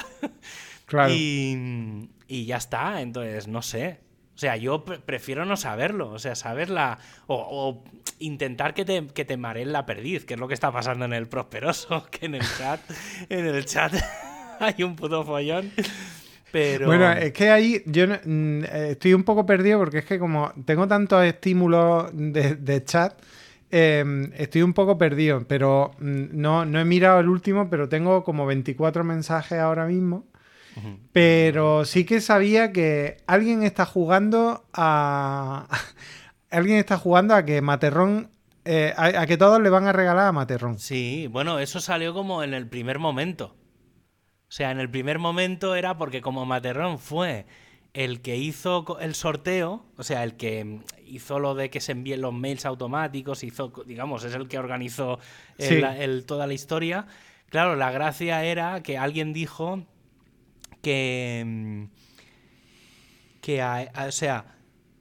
Claro. 0.93 1.11
Y, 1.15 2.11
y 2.29 2.45
ya 2.45 2.59
está, 2.59 3.01
entonces 3.01 3.49
no 3.49 3.63
sé. 3.63 4.01
O 4.35 4.39
sea, 4.39 4.57
yo 4.59 4.85
pre- 4.85 4.99
prefiero 4.99 5.47
no 5.47 5.57
saberlo, 5.57 6.11
o 6.11 6.19
sea, 6.19 6.35
saberla 6.35 6.99
o, 7.27 7.37
o 7.37 7.85
intentar 8.19 8.75
que 8.75 8.85
te, 8.85 9.07
que 9.07 9.25
te 9.25 9.39
mareen 9.39 9.73
la 9.73 9.87
perdiz, 9.87 10.27
que 10.27 10.35
es 10.35 10.41
lo 10.41 10.49
que 10.49 10.55
está 10.55 10.71
pasando 10.71 11.07
en 11.07 11.15
el 11.15 11.29
Prosperoso, 11.29 12.07
que 12.11 12.27
en 12.27 12.35
el 12.35 12.43
chat, 12.59 12.81
en 13.31 13.47
el 13.47 13.65
chat 13.65 13.95
hay 14.61 14.83
un 14.83 14.95
puto 14.97 15.25
follón. 15.25 15.71
Pero 16.51 16.87
Bueno, 16.87 17.11
es 17.13 17.33
que 17.33 17.51
ahí 17.51 17.83
yo 17.87 18.05
mm, 18.07 18.65
estoy 18.65 19.15
un 19.15 19.25
poco 19.25 19.47
perdido 19.47 19.79
porque 19.79 19.99
es 19.99 20.05
que 20.05 20.19
como 20.19 20.53
tengo 20.67 20.87
tantos 20.87 21.25
estímulos 21.25 22.11
de, 22.13 22.57
de 22.57 22.85
chat, 22.85 23.15
eh, 23.71 24.05
estoy 24.37 24.61
un 24.61 24.75
poco 24.75 24.99
perdido, 24.99 25.47
pero 25.49 25.93
mm, 25.99 26.25
no, 26.33 26.67
no 26.67 26.79
he 26.79 26.85
mirado 26.85 27.21
el 27.21 27.29
último, 27.31 27.71
pero 27.71 27.89
tengo 27.89 28.23
como 28.23 28.45
24 28.45 29.03
mensajes 29.03 29.59
ahora 29.59 29.87
mismo. 29.87 30.27
Pero 31.13 31.85
sí 31.85 32.05
que 32.05 32.21
sabía 32.21 32.73
que 32.73 33.19
alguien 33.27 33.63
está 33.63 33.85
jugando 33.87 34.65
a. 34.73 35.69
alguien 36.51 36.79
está 36.79 36.97
jugando 36.99 37.35
a 37.35 37.45
que 37.45 37.61
Materrón. 37.61 38.31
eh, 38.65 38.93
a, 38.97 39.23
a 39.23 39.27
que 39.27 39.37
todos 39.37 39.61
le 39.61 39.71
van 39.71 39.87
a 39.87 39.93
regalar 39.93 40.29
a 40.29 40.33
Materrón. 40.33 40.79
Sí, 40.79 41.27
bueno, 41.31 41.59
eso 41.59 41.81
salió 41.81 42.15
como 42.15 42.43
en 42.43 42.55
el 42.55 42.69
primer 42.69 42.99
momento. 42.99 43.57
O 44.49 44.55
sea, 44.55 44.71
en 44.71 44.79
el 44.81 44.91
primer 44.91 45.19
momento 45.19 45.75
era 45.75 45.97
porque 45.97 46.21
como 46.21 46.45
Materrón 46.47 46.99
fue 46.99 47.47
el 47.95 48.21
que 48.23 48.37
hizo 48.37 48.99
el 49.01 49.15
sorteo, 49.15 49.85
o 49.97 50.03
sea, 50.03 50.25
el 50.25 50.37
que 50.37 50.65
mm, 50.65 50.81
hizo 51.07 51.39
lo 51.39 51.55
de 51.55 51.71
que 51.71 51.81
se 51.81 51.93
envíen 51.93 52.21
los 52.23 52.33
mails 52.33 52.65
automáticos, 52.67 53.45
hizo, 53.45 53.73
digamos, 53.87 54.25
es 54.25 54.35
el 54.35 54.49
que 54.49 54.59
organizó 54.59 55.19
el- 55.59 55.69
Sí. 55.69 55.81
la- 55.81 55.97
el- 55.99 56.25
toda 56.25 56.47
la 56.47 56.55
historia. 56.55 57.07
Claro, 57.51 57.77
la 57.77 57.91
gracia 57.91 58.45
era 58.45 58.83
que 58.83 58.97
alguien 58.97 59.33
dijo 59.35 59.83
que... 60.83 61.42
mm, 61.47 61.85
que, 63.42 63.62
o 63.62 64.12
sea, 64.12 64.45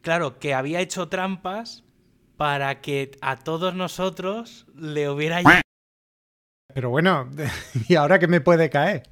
claro, 0.02 0.40
que 0.40 0.54
había 0.54 0.82
hecho 0.82 1.08
trampas 1.08 1.84
para 2.36 2.82
que 2.82 3.12
a 3.22 3.38
todos 3.38 3.76
nosotros 3.76 4.66
le 4.76 5.10
hubiera 5.10 5.42
Pero 6.74 6.90
bueno, 6.90 7.30
¿y 7.88 7.96
ahora 7.96 8.20
qué 8.20 8.28
me 8.28 8.42
puede 8.42 8.70
caer? 8.70 9.04